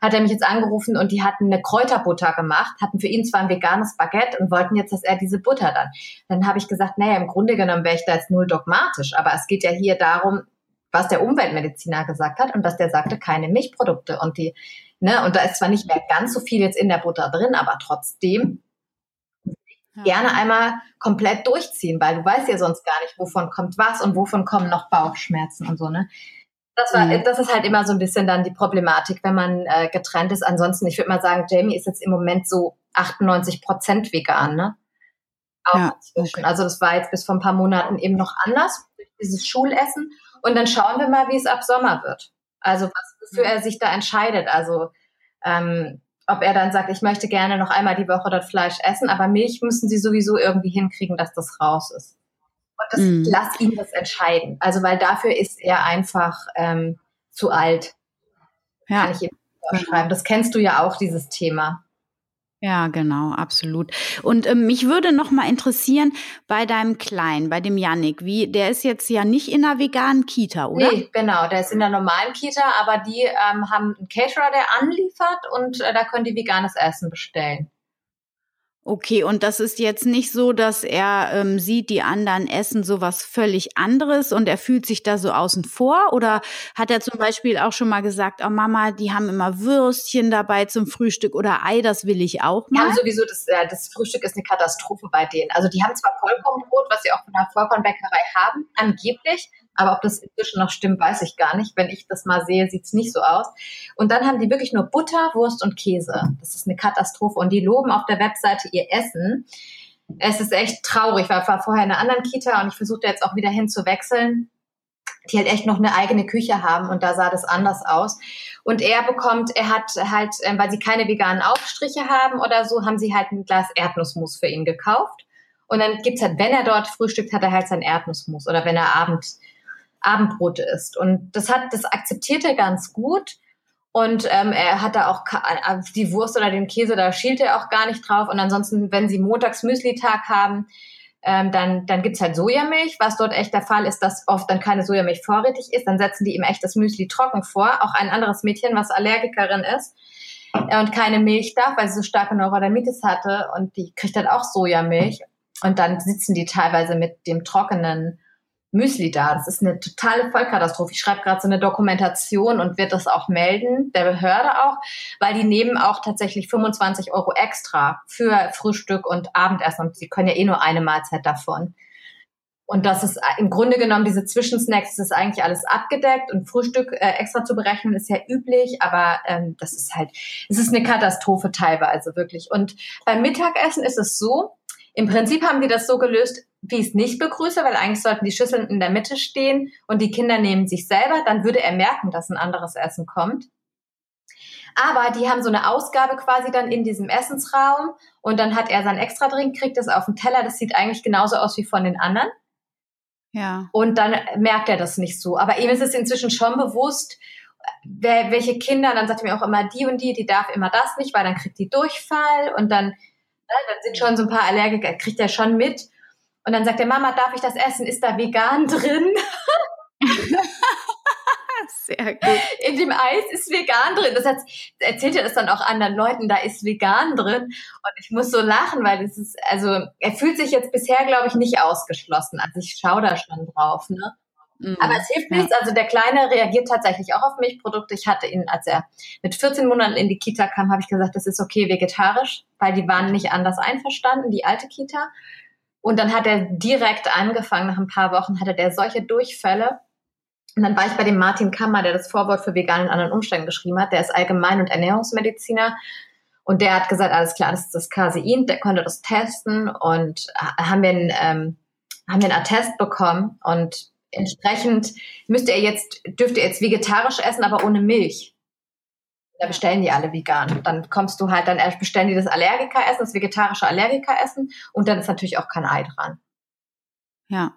[0.00, 3.40] hat er mich jetzt angerufen und die hatten eine Kräuterbutter gemacht, hatten für ihn zwar
[3.40, 5.90] ein veganes Baguette und wollten jetzt, dass er diese Butter dann.
[6.28, 9.32] Dann habe ich gesagt, naja, im Grunde genommen wäre ich da jetzt null dogmatisch, aber
[9.34, 10.42] es geht ja hier darum,
[10.96, 14.54] was der Umweltmediziner gesagt hat und dass der sagte, keine Milchprodukte und die,
[15.00, 17.54] ne, und da ist zwar nicht mehr ganz so viel jetzt in der Butter drin,
[17.54, 18.62] aber trotzdem
[19.94, 20.02] ja.
[20.02, 24.16] gerne einmal komplett durchziehen, weil du weißt ja sonst gar nicht, wovon kommt was und
[24.16, 26.08] wovon kommen noch Bauchschmerzen und so, ne?
[26.74, 27.24] Das, war, mhm.
[27.24, 30.46] das ist halt immer so ein bisschen dann die Problematik, wenn man äh, getrennt ist.
[30.46, 34.76] Ansonsten, ich würde mal sagen, Jamie ist jetzt im Moment so 98 Prozent vegan, ne?
[35.64, 36.42] Auch ja, okay.
[36.42, 38.86] Also das war jetzt bis vor ein paar Monaten eben noch anders,
[39.20, 40.10] dieses Schulessen.
[40.46, 42.30] Und dann schauen wir mal, wie es ab Sommer wird.
[42.60, 43.50] Also was, wofür mhm.
[43.50, 44.46] er sich da entscheidet.
[44.46, 44.90] Also
[45.44, 49.08] ähm, ob er dann sagt, ich möchte gerne noch einmal die Woche dort Fleisch essen,
[49.08, 52.16] aber Milch müssen sie sowieso irgendwie hinkriegen, dass das raus ist.
[52.78, 53.22] Und das, mm.
[53.26, 54.56] lass ihn das entscheiden.
[54.60, 57.00] Also weil dafür ist er einfach ähm,
[57.32, 57.94] zu alt.
[58.86, 59.02] Ja.
[59.02, 59.36] Kann ich ihm
[59.68, 60.08] vorschreiben.
[60.08, 61.84] Das kennst du ja auch, dieses Thema.
[62.60, 63.92] Ja, genau, absolut.
[64.22, 66.12] Und ähm, mich würde noch mal interessieren
[66.46, 70.24] bei deinem Kleinen, bei dem Yannick, wie der ist jetzt ja nicht in einer veganen
[70.24, 70.90] Kita, oder?
[70.90, 74.80] Nee, genau, der ist in der normalen Kita, aber die ähm, haben einen Caterer, der
[74.80, 77.70] anliefert und äh, da können die veganes Essen bestellen.
[78.88, 83.24] Okay, und das ist jetzt nicht so, dass er ähm, sieht, die anderen essen sowas
[83.24, 86.12] völlig anderes und er fühlt sich da so außen vor?
[86.12, 86.40] Oder
[86.76, 90.66] hat er zum Beispiel auch schon mal gesagt, oh Mama, die haben immer Würstchen dabei
[90.66, 92.86] zum Frühstück oder Ei, das will ich auch mal?
[92.86, 95.50] Ja, sowieso, das, äh, das Frühstück ist eine Katastrophe bei denen.
[95.50, 100.02] Also die haben zwar Vollkornbrot, was sie auch von der Vollkornbäckerei haben, angeblich, aber ob
[100.02, 101.76] das inzwischen noch stimmt, weiß ich gar nicht.
[101.76, 103.46] Wenn ich das mal sehe, sieht's nicht so aus.
[103.96, 106.22] Und dann haben die wirklich nur Butter, Wurst und Käse.
[106.40, 107.38] Das ist eine Katastrophe.
[107.38, 109.46] Und die loben auf der Webseite ihr Essen.
[110.18, 111.24] Es ist echt traurig.
[111.24, 114.50] Ich war vorher in einer anderen Kita und ich versuche jetzt auch wieder hinzuwechseln
[115.30, 118.18] die halt echt noch eine eigene Küche haben und da sah das anders aus.
[118.64, 122.84] Und er bekommt, er hat halt, äh, weil sie keine veganen Aufstriche haben oder so,
[122.84, 125.26] haben sie halt ein Glas Erdnussmus für ihn gekauft.
[125.68, 128.46] Und dann gibt's halt, wenn er dort frühstückt, hat er halt sein Erdnussmus.
[128.46, 129.40] Oder wenn er abends
[130.06, 130.96] Abendbrot isst.
[130.96, 133.36] Und das hat, das akzeptiert er ganz gut.
[133.92, 137.56] Und ähm, er hat da auch äh, die Wurst oder den Käse, da schielt er
[137.56, 138.28] auch gar nicht drauf.
[138.28, 140.66] Und ansonsten, wenn sie montags Müsli-Tag haben,
[141.22, 144.60] ähm, dann, dann gibt's halt Sojamilch, was dort echt der Fall ist, dass oft dann
[144.60, 145.86] keine Sojamilch vorrätig ist.
[145.86, 147.70] Dann setzen die ihm echt das Müsli trocken vor.
[147.80, 149.96] Auch ein anderes Mädchen, was Allergikerin ist
[150.68, 153.48] äh, und keine Milch darf, weil sie so starke Neurodermitis hatte.
[153.56, 155.20] Und die kriegt dann auch Sojamilch.
[155.62, 158.20] Und dann sitzen die teilweise mit dem trockenen
[158.76, 159.34] Müsli da.
[159.34, 160.92] Das ist eine totale Vollkatastrophe.
[160.92, 164.76] Ich schreibe gerade so eine Dokumentation und wird das auch melden, der Behörde auch,
[165.18, 167.56] weil die nehmen auch tatsächlich 25 Euro extra.
[167.56, 171.74] extra für Frühstück und Abendessen und sie können ja eh nur eine Mahlzeit davon.
[172.68, 176.48] Und das ist äh, im Grunde genommen, diese Zwischensnacks, das ist eigentlich alles abgedeckt und
[176.48, 180.10] Frühstück äh, extra zu berechnen ist ja üblich, aber ähm, das ist halt,
[180.48, 182.48] es ist eine Katastrophe teilweise wirklich.
[182.50, 184.56] Und beim Mittagessen ist es so,
[184.96, 188.24] im Prinzip haben die das so gelöst, wie ich es nicht begrüße, weil eigentlich sollten
[188.24, 191.72] die Schüsseln in der Mitte stehen und die Kinder nehmen sich selber, dann würde er
[191.72, 193.44] merken, dass ein anderes Essen kommt.
[194.74, 197.90] Aber die haben so eine Ausgabe quasi dann in diesem Essensraum
[198.22, 200.42] und dann hat er sein extra Drink, kriegt das auf den Teller.
[200.42, 202.28] Das sieht eigentlich genauso aus wie von den anderen.
[203.32, 203.68] Ja.
[203.72, 205.38] Und dann merkt er das nicht so.
[205.38, 207.18] Aber ihm ist es inzwischen schon bewusst,
[207.84, 210.70] wer, welche Kinder, dann sagt er mir auch immer die und die, die darf immer
[210.70, 212.94] das nicht, weil dann kriegt die Durchfall und dann,
[213.48, 215.82] dann sind schon so ein paar Allergiker, kriegt er schon mit.
[216.44, 217.86] Und dann sagt er, Mama, darf ich das essen?
[217.86, 219.14] Ist da vegan drin?
[221.68, 222.40] Sehr gut.
[222.60, 224.14] In dem Eis ist vegan drin.
[224.14, 227.44] Das heißt, erzählt er das dann auch anderen Leuten, da ist vegan drin.
[227.44, 231.28] Und ich muss so lachen, weil es ist, also er fühlt sich jetzt bisher, glaube
[231.28, 232.40] ich, nicht ausgeschlossen.
[232.40, 234.14] Also ich schaue da schon drauf, ne?
[234.58, 234.76] Mhm.
[234.80, 235.52] Aber es hilft nichts.
[235.60, 237.94] Also der Kleine reagiert tatsächlich auch auf Milchprodukte.
[237.94, 238.86] Ich hatte ihn, als er
[239.22, 242.72] mit 14 Monaten in die Kita kam, habe ich gesagt, das ist okay vegetarisch, weil
[242.72, 245.08] die waren nicht anders einverstanden, die alte Kita.
[245.80, 249.80] Und dann hat er direkt angefangen, nach ein paar Wochen hatte der solche Durchfälle.
[250.56, 253.12] Und dann war ich bei dem Martin Kammer, der das Vorwort für vegan in anderen
[253.12, 253.92] Umständen geschrieben hat.
[253.92, 255.76] Der ist Allgemein- und Ernährungsmediziner.
[256.44, 258.46] Und der hat gesagt, alles klar, das ist das Casein.
[258.46, 260.26] Der konnte das testen und
[260.58, 261.56] haben wir einen, ähm,
[262.08, 263.38] haben wir einen Attest bekommen.
[263.44, 264.92] Und entsprechend
[265.26, 268.34] müsste er jetzt, dürfte er jetzt vegetarisch essen, aber ohne Milch.
[269.38, 270.62] Da bestellen die alle vegan.
[270.64, 275.08] Dann kommst du halt, dann bestellen die das Allergiker-Essen, das vegetarische Allergiker-Essen und dann ist
[275.08, 276.18] natürlich auch kein Ei dran.
[277.28, 277.54] Ja.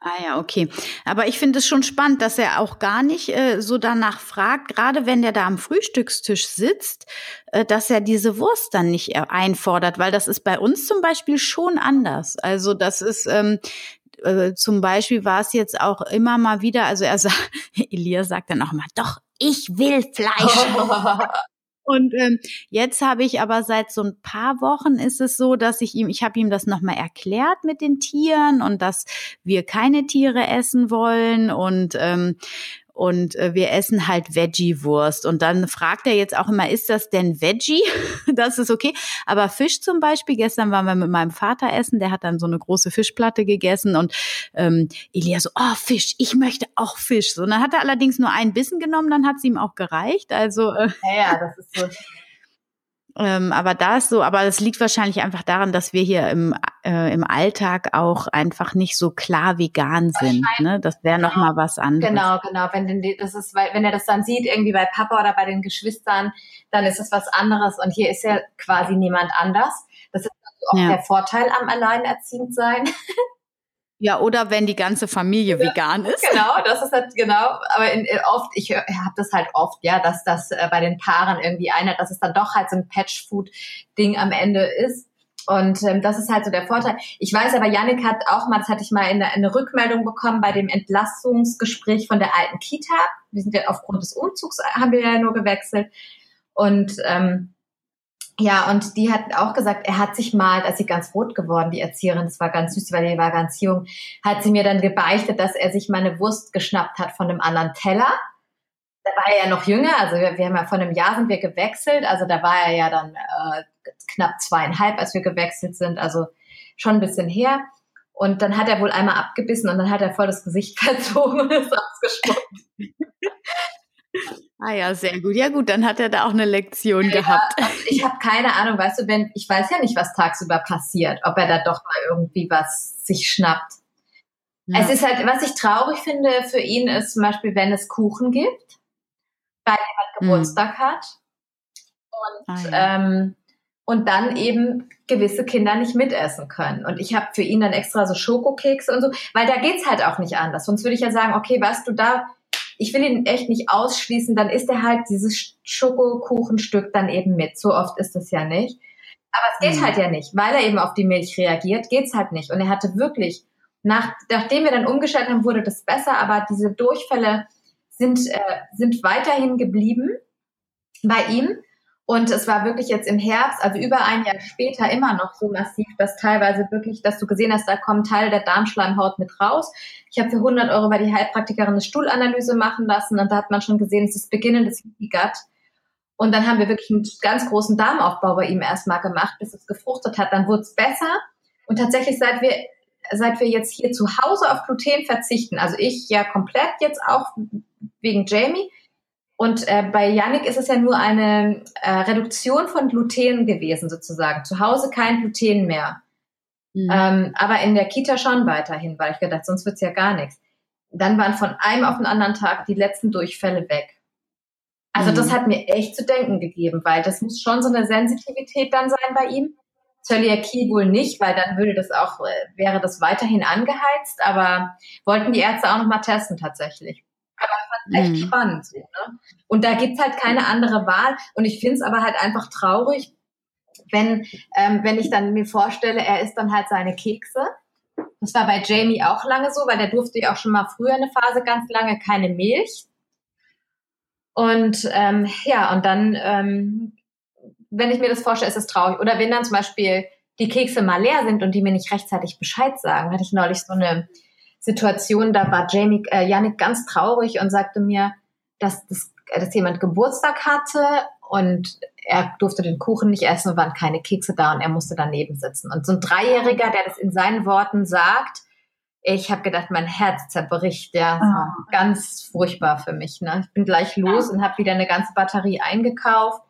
[0.00, 0.68] Ah ja, okay.
[1.04, 4.76] Aber ich finde es schon spannend, dass er auch gar nicht äh, so danach fragt,
[4.76, 7.06] gerade wenn der da am Frühstückstisch sitzt,
[7.46, 11.00] äh, dass er diese Wurst dann nicht äh, einfordert, weil das ist bei uns zum
[11.00, 12.36] Beispiel schon anders.
[12.38, 13.58] Also das ist, ähm,
[14.22, 17.50] äh, zum Beispiel war es jetzt auch immer mal wieder, also er sagt,
[17.90, 20.66] Elia sagt dann auch mal, doch, ich will Fleisch.
[21.88, 25.80] Und ähm, jetzt habe ich aber seit so ein paar Wochen ist es so, dass
[25.80, 29.04] ich ihm, ich habe ihm das nochmal erklärt mit den Tieren und dass
[29.44, 32.38] wir keine Tiere essen wollen und ähm,
[32.96, 35.26] und äh, wir essen halt Veggie-Wurst.
[35.26, 37.82] Und dann fragt er jetzt auch immer, ist das denn Veggie?
[38.34, 38.94] das ist okay.
[39.26, 42.46] Aber Fisch zum Beispiel, gestern waren wir mit meinem Vater essen, der hat dann so
[42.46, 44.14] eine große Fischplatte gegessen und
[44.54, 47.34] ähm, Elia so, oh Fisch, ich möchte auch Fisch.
[47.34, 49.74] So, und dann hat er allerdings nur einen Bissen genommen, dann hat es ihm auch
[49.74, 50.32] gereicht.
[50.32, 51.86] Also äh, ja, ja, das ist so.
[53.18, 56.54] Ähm, aber da ist so, aber das liegt wahrscheinlich einfach daran, dass wir hier im,
[56.84, 60.44] äh, im Alltag auch einfach nicht so klar vegan sind.
[60.58, 60.80] Ne?
[60.80, 61.28] Das wäre genau.
[61.28, 62.10] noch mal was anderes.
[62.10, 62.68] Genau, genau.
[62.72, 65.46] Wenn denn das ist, weil wenn er das dann sieht irgendwie bei Papa oder bei
[65.46, 66.32] den Geschwistern,
[66.70, 67.78] dann ist es was anderes.
[67.82, 69.86] Und hier ist ja quasi niemand anders.
[70.12, 70.96] Das ist also auch ja.
[70.96, 72.84] der Vorteil am Alleinerziehendsein.
[73.98, 76.24] Ja, oder wenn die ganze Familie ja, vegan ist.
[76.30, 77.58] Genau, das ist halt genau.
[77.74, 80.98] Aber in, äh, oft, ich habe das halt oft, ja, dass das äh, bei den
[80.98, 85.08] Paaren irgendwie einer, dass es dann doch halt so ein Patch-Food-Ding am Ende ist.
[85.46, 86.96] Und ähm, das ist halt so der Vorteil.
[87.20, 90.40] Ich weiß aber, Yannick hat auch mal, das hatte ich mal in, eine Rückmeldung bekommen
[90.40, 92.94] bei dem Entlassungsgespräch von der alten Kita.
[93.30, 95.92] Wir sind ja aufgrund des Umzugs, haben wir ja nur gewechselt.
[96.52, 97.54] Und ähm,
[98.38, 101.70] ja, und die hat auch gesagt, er hat sich mal, als sie ganz rot geworden,
[101.70, 103.86] die Erzieherin, das war ganz süß, weil die war ganz jung,
[104.22, 107.40] hat sie mir dann gebeichtet, dass er sich mal eine Wurst geschnappt hat von einem
[107.40, 108.08] anderen Teller.
[109.04, 111.28] Da war er ja noch jünger, also wir, wir haben ja vor einem Jahr sind
[111.30, 113.62] wir gewechselt, also da war er ja dann äh,
[114.14, 116.26] knapp zweieinhalb, als wir gewechselt sind, also
[116.76, 117.60] schon ein bisschen her.
[118.12, 121.40] Und dann hat er wohl einmal abgebissen und dann hat er voll das Gesicht verzogen
[121.40, 122.46] und ist ausgespuckt.
[124.58, 125.36] Ah ja, sehr gut.
[125.36, 127.54] Ja gut, dann hat er da auch eine Lektion ja, gehabt.
[127.88, 131.38] Ich habe keine Ahnung, weißt du, wenn ich weiß ja nicht, was tagsüber passiert, ob
[131.38, 133.74] er da doch mal irgendwie was sich schnappt.
[134.66, 134.80] Ja.
[134.80, 138.32] Es ist halt, was ich traurig finde für ihn ist zum Beispiel, wenn es Kuchen
[138.32, 138.78] gibt,
[139.64, 140.28] weil jemand hm.
[140.28, 140.82] Geburtstag mhm.
[140.82, 141.06] hat
[142.10, 142.96] und ah, ja.
[142.96, 143.36] ähm,
[143.84, 146.84] und dann eben gewisse Kinder nicht mitessen können.
[146.84, 150.04] Und ich habe für ihn dann extra so Schokokekse und so, weil da geht's halt
[150.04, 150.66] auch nicht anders.
[150.66, 152.26] Sonst würde ich ja sagen, okay, weißt du, da
[152.78, 157.58] ich will ihn echt nicht ausschließen, dann ist er halt dieses Schokokuchenstück dann eben mit.
[157.58, 158.78] So oft ist es ja nicht.
[159.32, 159.84] Aber es geht mhm.
[159.84, 162.50] halt ja nicht, weil er eben auf die Milch reagiert, geht's halt nicht.
[162.50, 163.44] Und er hatte wirklich,
[163.82, 167.46] nach, nachdem wir dann umgestellt haben, wurde das besser, aber diese Durchfälle
[167.90, 168.40] sind, äh,
[168.74, 170.10] sind weiterhin geblieben
[171.02, 171.58] bei ihm.
[172.08, 175.48] Und es war wirklich jetzt im Herbst, also über ein Jahr später, immer noch so
[175.48, 179.72] massiv, dass teilweise wirklich, dass du gesehen hast, da kommen Teile der Darmschleimhaut mit raus.
[180.10, 183.50] Ich habe für 100 Euro bei die Heilpraktikerin eine Stuhlanalyse machen lassen und da hat
[183.50, 185.32] man schon gesehen, es ist Beginn des Gut.
[186.16, 189.66] Und dann haben wir wirklich einen ganz großen Darmaufbau bei ihm erstmal gemacht, bis es
[189.66, 190.32] gefruchtet hat.
[190.32, 191.12] Dann wurde es besser.
[191.66, 192.52] Und tatsächlich, seit wir
[193.12, 197.26] seit wir jetzt hier zu Hause auf Gluten verzichten, also ich ja komplett jetzt auch
[198.00, 198.70] wegen Jamie,
[199.36, 204.44] und äh, bei Yannick ist es ja nur eine äh, Reduktion von Gluten gewesen, sozusagen.
[204.44, 206.02] Zu Hause kein Gluten mehr.
[206.72, 206.90] Mhm.
[206.90, 210.40] Ähm, aber in der Kita schon weiterhin, weil ich gedacht, sonst wird's ja gar nichts.
[210.90, 213.96] Dann waren von einem auf den anderen Tag die letzten Durchfälle weg.
[214.94, 215.16] Also mhm.
[215.16, 218.88] das hat mir echt zu denken gegeben, weil das muss schon so eine Sensitivität dann
[218.88, 219.54] sein bei ihm.
[220.00, 225.32] Zöliakie wohl nicht, weil dann würde das auch, äh, wäre das weiterhin angeheizt, aber wollten
[225.32, 227.05] die Ärzte auch nochmal testen tatsächlich.
[227.46, 228.26] Aber fand echt mhm.
[228.26, 228.66] spannend.
[228.66, 229.18] So, ne?
[229.46, 231.16] Und da gibt's halt keine andere Wahl.
[231.34, 233.12] Und ich finde es aber halt einfach traurig,
[233.92, 237.40] wenn, ähm, wenn ich dann mir vorstelle, er isst dann halt seine Kekse.
[238.20, 240.94] Das war bei Jamie auch lange so, weil der durfte ja auch schon mal früher
[240.94, 242.86] eine Phase ganz lange keine Milch.
[244.34, 246.96] Und ähm, ja, und dann, ähm,
[247.70, 249.00] wenn ich mir das vorstelle, ist es traurig.
[249.00, 250.04] Oder wenn dann zum Beispiel
[250.38, 253.62] die Kekse mal leer sind und die mir nicht rechtzeitig Bescheid sagen, hatte ich neulich
[253.62, 254.08] so eine
[254.66, 258.12] Situation, da war Jamie, äh, Janik ganz traurig und sagte mir,
[258.58, 260.84] dass, das, dass jemand Geburtstag hatte
[261.28, 264.96] und er durfte den Kuchen nicht essen und waren keine Kekse da und er musste
[264.96, 265.70] daneben sitzen.
[265.72, 268.42] Und so ein Dreijähriger, der das in seinen Worten sagt,
[269.02, 270.92] ich habe gedacht, mein Herz zerbricht.
[270.92, 271.62] Ja, oh.
[271.70, 273.20] ganz furchtbar für mich.
[273.20, 273.42] Ne?
[273.44, 276.42] Ich bin gleich los und habe wieder eine ganze Batterie eingekauft.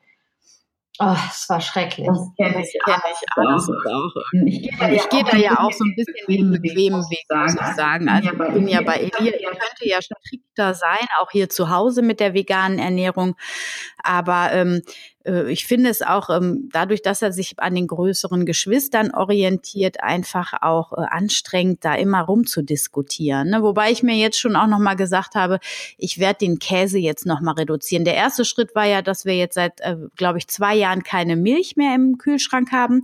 [0.98, 2.06] Oh, es war schrecklich.
[2.06, 3.68] Das kenne ich, kenn ich auch.
[3.92, 4.14] auch.
[4.46, 7.54] Ich gehe da, ich geh da ja auch so ein bisschen den bequemen Weg, muss
[7.54, 8.08] ich sagen.
[8.08, 12.00] Also ich bin ja bei Elia, ihr könnte ja strikter sein, auch hier zu Hause
[12.00, 13.36] mit der veganen Ernährung.
[14.02, 18.46] Aber ähm, äh, ich finde es auch ähm, dadurch, dass er sich an den größeren
[18.46, 23.50] Geschwistern orientiert, einfach auch äh, anstrengend, da immer rumzudiskutieren.
[23.50, 23.62] Ne?
[23.62, 25.58] Wobei ich mir jetzt schon auch nochmal gesagt habe,
[25.98, 28.04] ich werde den Käse jetzt nochmal reduzieren.
[28.04, 31.36] Der erste Schritt war ja, dass wir jetzt seit, äh, glaube ich, zwei Jahren keine
[31.36, 33.02] Milch mehr im Kühlschrank haben.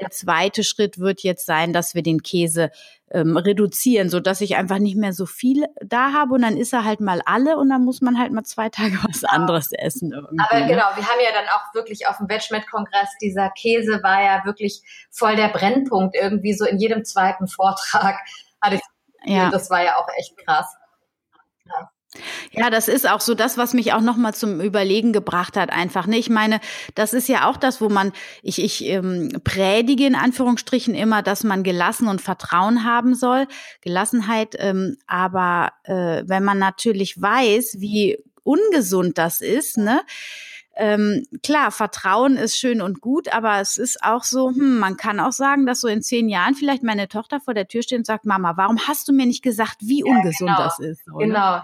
[0.00, 2.70] Der zweite Schritt wird jetzt sein, dass wir den Käse
[3.12, 6.72] ähm, reduzieren, so dass ich einfach nicht mehr so viel da habe und dann ist
[6.72, 10.14] er halt mal alle und dann muss man halt mal zwei Tage was anderes essen.
[10.14, 10.66] Aber ne?
[10.66, 14.82] genau, wir haben ja dann auch wirklich auf dem Vegmet-Kongress, dieser Käse war ja wirklich
[15.10, 18.16] voll der Brennpunkt irgendwie so in jedem zweiten Vortrag.
[18.62, 18.82] Hatte ich,
[19.24, 19.50] ja.
[19.50, 20.76] Das war ja auch echt krass.
[22.50, 26.08] Ja, das ist auch so das, was mich auch nochmal zum Überlegen gebracht hat, einfach.
[26.08, 26.18] Ne?
[26.18, 26.60] Ich meine,
[26.96, 31.44] das ist ja auch das, wo man, ich, ich ähm, predige in Anführungsstrichen immer, dass
[31.44, 33.46] man gelassen und Vertrauen haben soll,
[33.80, 34.56] Gelassenheit.
[34.58, 40.02] Ähm, aber äh, wenn man natürlich weiß, wie ungesund das ist, ne?
[40.76, 45.20] Ähm, klar, Vertrauen ist schön und gut, aber es ist auch so, hm, man kann
[45.20, 48.06] auch sagen, dass so in zehn Jahren vielleicht meine Tochter vor der Tür steht und
[48.06, 51.08] sagt, Mama, warum hast du mir nicht gesagt, wie ungesund ja, genau, das ist?
[51.12, 51.26] Oder?
[51.26, 51.60] Genau.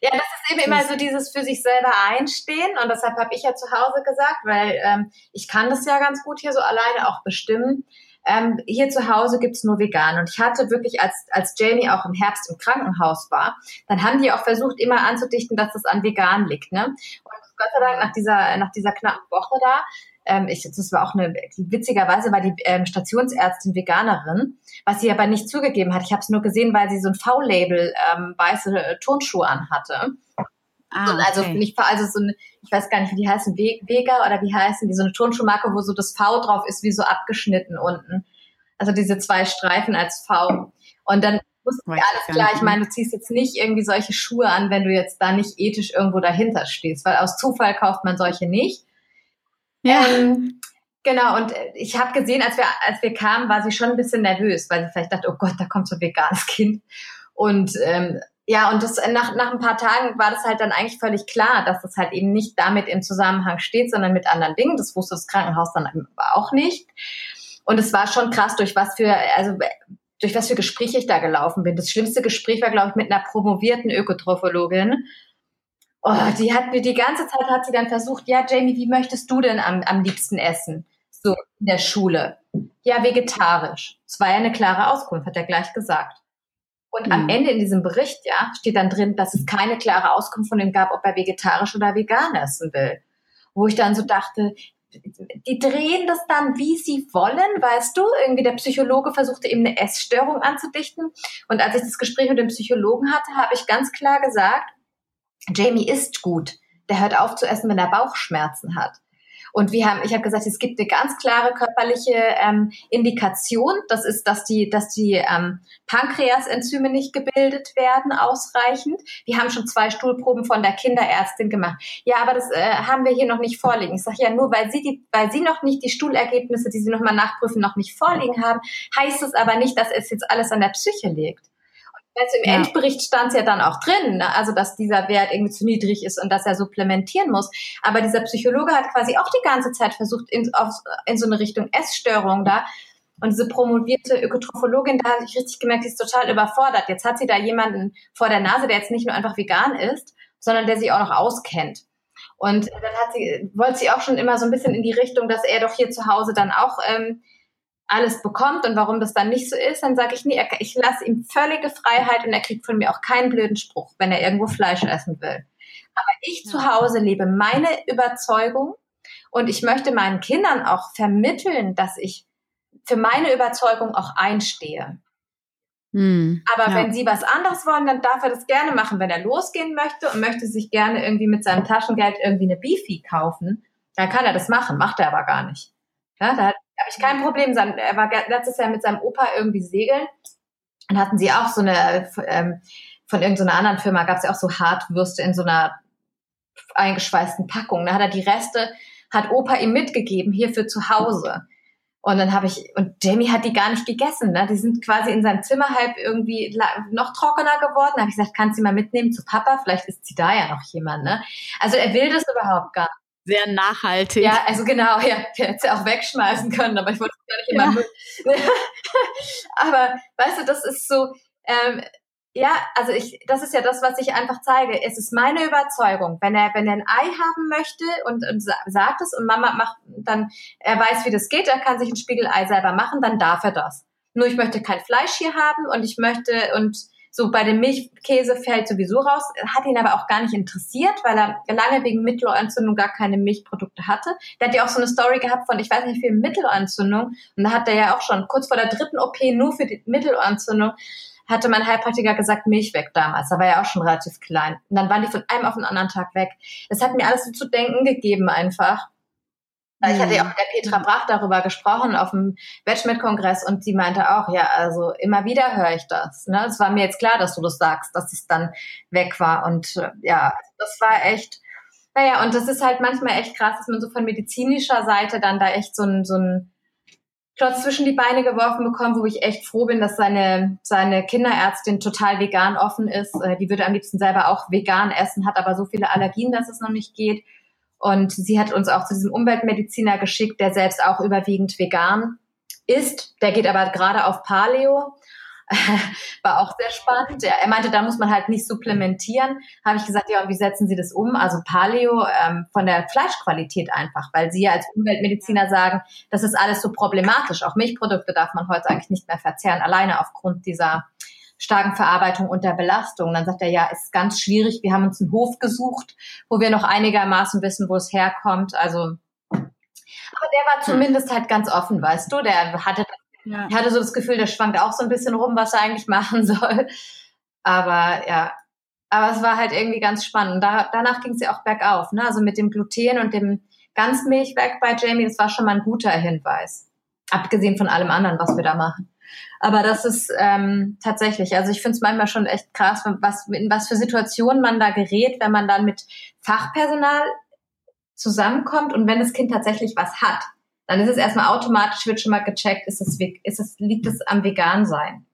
[0.00, 3.42] Ja, das ist eben immer so dieses für sich selber einstehen und deshalb habe ich
[3.42, 7.08] ja zu Hause gesagt, weil ähm, ich kann das ja ganz gut hier so alleine
[7.08, 7.84] auch bestimmen.
[8.28, 10.18] Ähm, hier zu Hause gibt's nur vegan.
[10.18, 13.56] Und ich hatte wirklich, als, als Jamie auch im Herbst im Krankenhaus war,
[13.86, 16.72] dann haben die auch versucht, immer anzudichten, dass das an vegan liegt.
[16.72, 16.86] Ne?
[16.86, 16.96] Und
[17.56, 19.84] Gott sei Dank nach dieser, nach dieser knappen Woche da
[20.26, 25.26] ähm, ich, das war auch eine, witzigerweise war die ähm, Stationsärztin Veganerin, was sie aber
[25.26, 26.02] nicht zugegeben hat.
[26.04, 30.12] Ich habe es nur gesehen, weil sie so ein V-Label ähm, weiße Turnschuhe anhatte.
[30.90, 31.22] Ah, okay.
[31.26, 34.54] Also nicht, also so eine, ich weiß gar nicht, wie die heißen, Vega oder wie
[34.54, 38.24] heißen die, so eine Turnschuhmarke, wo so das V drauf ist, wie so abgeschnitten unten.
[38.78, 40.72] Also diese zwei Streifen als V.
[41.04, 44.48] Und dann wusste ich alles klar, ich meine, du ziehst jetzt nicht irgendwie solche Schuhe
[44.48, 48.16] an, wenn du jetzt da nicht ethisch irgendwo dahinter stehst, weil aus Zufall kauft man
[48.16, 48.85] solche nicht.
[49.86, 50.06] Ja.
[50.08, 50.60] Ähm,
[51.04, 53.96] genau, und äh, ich habe gesehen, als wir, als wir kamen, war sie schon ein
[53.96, 56.82] bisschen nervös, weil sie vielleicht dachte, oh Gott, da kommt so ein veganes Kind.
[57.34, 60.98] Und ähm, ja, und das, nach, nach ein paar Tagen war das halt dann eigentlich
[60.98, 64.76] völlig klar, dass das halt eben nicht damit im Zusammenhang steht, sondern mit anderen Dingen.
[64.76, 66.88] Das wusste das Krankenhaus dann auch nicht.
[67.64, 69.58] Und es war schon krass, durch was für, also
[70.20, 71.76] durch was für Gespräche ich da gelaufen bin.
[71.76, 75.04] Das schlimmste Gespräch war, glaube ich, mit einer promovierten Ökotrophologin,
[76.08, 79.28] Oh, die hat mir die ganze Zeit hat sie dann versucht, ja, Jamie, wie möchtest
[79.28, 80.86] du denn am, am liebsten essen?
[81.10, 82.38] So in der Schule.
[82.82, 83.98] Ja, vegetarisch.
[84.06, 86.18] Es war ja eine klare Auskunft, hat er gleich gesagt.
[86.90, 87.12] Und mhm.
[87.12, 90.60] am Ende in diesem Bericht, ja, steht dann drin, dass es keine klare Auskunft von
[90.60, 93.02] ihm gab, ob er vegetarisch oder vegan essen will.
[93.52, 94.54] Wo ich dann so dachte,
[94.94, 98.04] die drehen das dann, wie sie wollen, weißt du?
[98.24, 101.10] Irgendwie der Psychologe versuchte eben eine Essstörung anzudichten.
[101.48, 104.70] Und als ich das Gespräch mit dem Psychologen hatte, habe ich ganz klar gesagt,
[105.54, 106.54] Jamie isst gut.
[106.88, 109.00] Der hört auf zu essen, wenn er Bauchschmerzen hat.
[109.56, 113.72] Und wir haben, ich habe gesagt, es gibt eine ganz klare körperliche ähm, Indikation.
[113.88, 119.00] Das ist, dass die, dass die ähm, Pankreasenzyme nicht gebildet werden ausreichend.
[119.24, 121.82] Wir haben schon zwei Stuhlproben von der Kinderärztin gemacht.
[122.04, 123.94] Ja, aber das äh, haben wir hier noch nicht vorliegen.
[123.94, 126.90] Ich sage ja nur, weil sie die, weil sie noch nicht die Stuhlergebnisse, die sie
[126.90, 128.60] nochmal nachprüfen, noch nicht vorliegen haben,
[128.94, 131.46] heißt es aber nicht, dass es jetzt alles an der Psyche liegt.
[132.18, 132.56] Also im ja.
[132.56, 134.34] Endbericht stand es ja dann auch drin, ne?
[134.34, 137.50] also dass dieser Wert irgendwie zu niedrig ist und dass er supplementieren muss.
[137.82, 140.72] Aber dieser Psychologe hat quasi auch die ganze Zeit versucht, in, auf,
[141.04, 142.64] in so eine Richtung Essstörung da.
[143.20, 146.84] Und diese promovierte Ökotrophologin, da habe ich richtig gemerkt, sie ist total überfordert.
[146.88, 150.14] Jetzt hat sie da jemanden vor der Nase, der jetzt nicht nur einfach vegan ist,
[150.38, 151.80] sondern der sich auch noch auskennt.
[152.38, 155.28] Und dann hat sie, wollte sie auch schon immer so ein bisschen in die Richtung,
[155.28, 157.22] dass er doch hier zu Hause dann auch ähm,
[157.88, 161.04] alles bekommt und warum das dann nicht so ist, dann sage ich, nee, ich lasse
[161.04, 164.46] ihm völlige Freiheit und er kriegt von mir auch keinen blöden Spruch, wenn er irgendwo
[164.46, 165.44] Fleisch essen will.
[165.94, 166.50] Aber ich ja.
[166.50, 168.74] zu Hause lebe meine Überzeugung
[169.30, 172.26] und ich möchte meinen Kindern auch vermitteln, dass ich
[172.84, 174.98] für meine Überzeugung auch einstehe.
[175.92, 176.76] Hm, Aber ja.
[176.76, 178.98] wenn sie was anderes wollen, dann darf er das gerne machen.
[178.98, 183.02] Wenn er losgehen möchte und möchte sich gerne irgendwie mit seinem Taschengeld irgendwie eine Beefy
[183.08, 183.64] kaufen,
[183.94, 185.72] dann kann er das machen, macht er aber gar nicht.
[186.20, 186.56] Ja, da habe
[186.90, 187.56] ich kein Problem.
[187.56, 190.06] Er war letztes Jahr mit seinem Opa irgendwie segeln
[190.90, 192.60] und hatten sie auch so eine, ähm,
[193.06, 195.74] von irgendeiner anderen Firma gab es ja auch so Hartwürste in so einer
[196.74, 197.86] eingeschweißten Packung.
[197.86, 198.70] Da hat er die Reste,
[199.12, 201.42] hat Opa ihm mitgegeben, hier für zu Hause.
[202.02, 204.46] Und dann habe ich, und Jamie hat die gar nicht gegessen, ne?
[204.48, 206.56] Die sind quasi in seinem Zimmer halb irgendwie
[206.92, 207.94] noch trockener geworden.
[207.96, 209.60] Da habe ich gesagt, kannst du mal mitnehmen zu Papa?
[209.64, 211.20] Vielleicht ist sie da ja noch jemand, ne?
[211.58, 214.22] Also er will das überhaupt gar nicht sehr nachhaltig.
[214.22, 217.76] Ja, also genau, ja, ich hätte sie auch wegschmeißen können, aber ich wollte gar nicht
[217.76, 218.42] immer ja.
[219.56, 221.12] aber weißt du, das ist so,
[221.44, 221.82] ähm,
[222.34, 224.80] ja, also ich, das ist ja das, was ich einfach zeige.
[224.82, 229.00] Es ist meine Überzeugung, wenn er, wenn er ein Ei haben möchte und, und sagt
[229.00, 230.28] es und Mama macht, dann,
[230.60, 233.52] er weiß, wie das geht, er kann sich ein Spiegelei selber machen, dann darf er
[233.52, 233.84] das.
[234.14, 236.76] Nur ich möchte kein Fleisch hier haben und ich möchte, und
[237.16, 239.22] so bei dem Milchkäse fällt sowieso raus,
[239.56, 243.86] hat ihn aber auch gar nicht interessiert, weil er lange wegen Mittelohrentzündung gar keine Milchprodukte
[243.86, 244.10] hatte.
[244.38, 247.12] Der hat ja auch so eine Story gehabt von, ich weiß nicht wie viel Mittelohrentzündung.
[247.36, 249.82] Und da hat er ja auch schon kurz vor der dritten OP nur für die
[249.86, 250.72] Mittelohrentzündung
[251.28, 253.30] hatte mein Heilpraktiker gesagt, Milch weg damals.
[253.30, 254.58] Da war ja auch schon relativ klein.
[254.68, 256.28] Und dann waren die von einem auf den anderen Tag weg.
[256.68, 258.86] Das hat mir alles so zu denken gegeben einfach.
[259.80, 263.74] Ich hatte ja auch mit der Petra Brach darüber gesprochen auf dem Batchmet-Kongress und sie
[263.74, 266.26] meinte auch, ja, also immer wieder höre ich das.
[266.26, 266.46] Ne?
[266.46, 268.52] Es war mir jetzt klar, dass du das sagst, dass es dann
[268.90, 269.44] weg war.
[269.44, 271.40] Und äh, ja, das war echt,
[271.94, 275.38] naja, und das ist halt manchmal echt krass, dass man so von medizinischer Seite dann
[275.38, 276.52] da echt so ein, so ein
[277.36, 281.80] Klotz zwischen die Beine geworfen bekommt, wo ich echt froh bin, dass seine, seine Kinderärztin
[281.80, 283.14] total vegan offen ist.
[283.22, 286.48] Äh, die würde am liebsten selber auch vegan essen, hat aber so viele Allergien, dass
[286.48, 287.24] es noch nicht geht.
[287.78, 292.18] Und sie hat uns auch zu diesem Umweltmediziner geschickt, der selbst auch überwiegend vegan
[292.66, 293.14] ist.
[293.22, 294.94] Der geht aber gerade auf Paleo.
[296.24, 297.22] War auch sehr spannend.
[297.22, 299.38] Er meinte, da muss man halt nicht supplementieren.
[299.64, 301.14] Habe ich gesagt, ja, und wie setzen Sie das um?
[301.14, 306.62] Also Paleo ähm, von der Fleischqualität einfach, weil Sie als Umweltmediziner sagen, das ist alles
[306.62, 307.44] so problematisch.
[307.44, 310.86] Auch Milchprodukte darf man heute eigentlich nicht mehr verzehren, alleine aufgrund dieser
[311.38, 313.12] starken Verarbeitung und der Belastung.
[313.12, 314.60] Dann sagt er, ja, ist ganz schwierig.
[314.62, 315.94] Wir haben uns einen Hof gesucht,
[316.28, 318.54] wo wir noch einigermaßen wissen, wo es herkommt.
[318.54, 318.96] Also,
[319.30, 319.40] aber
[320.32, 322.22] der war zumindest halt ganz offen, weißt du.
[322.22, 322.84] Der hatte,
[323.24, 323.48] ja.
[323.52, 326.26] hatte so das Gefühl, der schwankt auch so ein bisschen rum, was er eigentlich machen
[326.26, 326.68] soll.
[327.42, 328.32] Aber ja,
[328.88, 330.42] aber es war halt irgendwie ganz spannend.
[330.42, 331.92] Da, danach ging es ja auch bergauf.
[331.92, 332.04] Ne?
[332.04, 333.42] Also mit dem Gluten und dem
[333.74, 336.70] Ganzmilchwerk bei Jamie, das war schon mal ein guter Hinweis.
[337.10, 338.88] Abgesehen von allem anderen, was wir da machen.
[339.40, 343.50] Aber das ist ähm, tatsächlich, also ich finde es manchmal schon echt krass, was, in
[343.50, 345.84] was für Situationen man da gerät, wenn man dann mit
[346.20, 347.02] Fachpersonal
[347.94, 350.22] zusammenkommt und wenn das Kind tatsächlich was hat,
[350.66, 354.00] dann ist es erstmal automatisch, wird schon mal gecheckt, ist es, ist es, liegt es
[354.06, 355.05] am Vegan-Sein.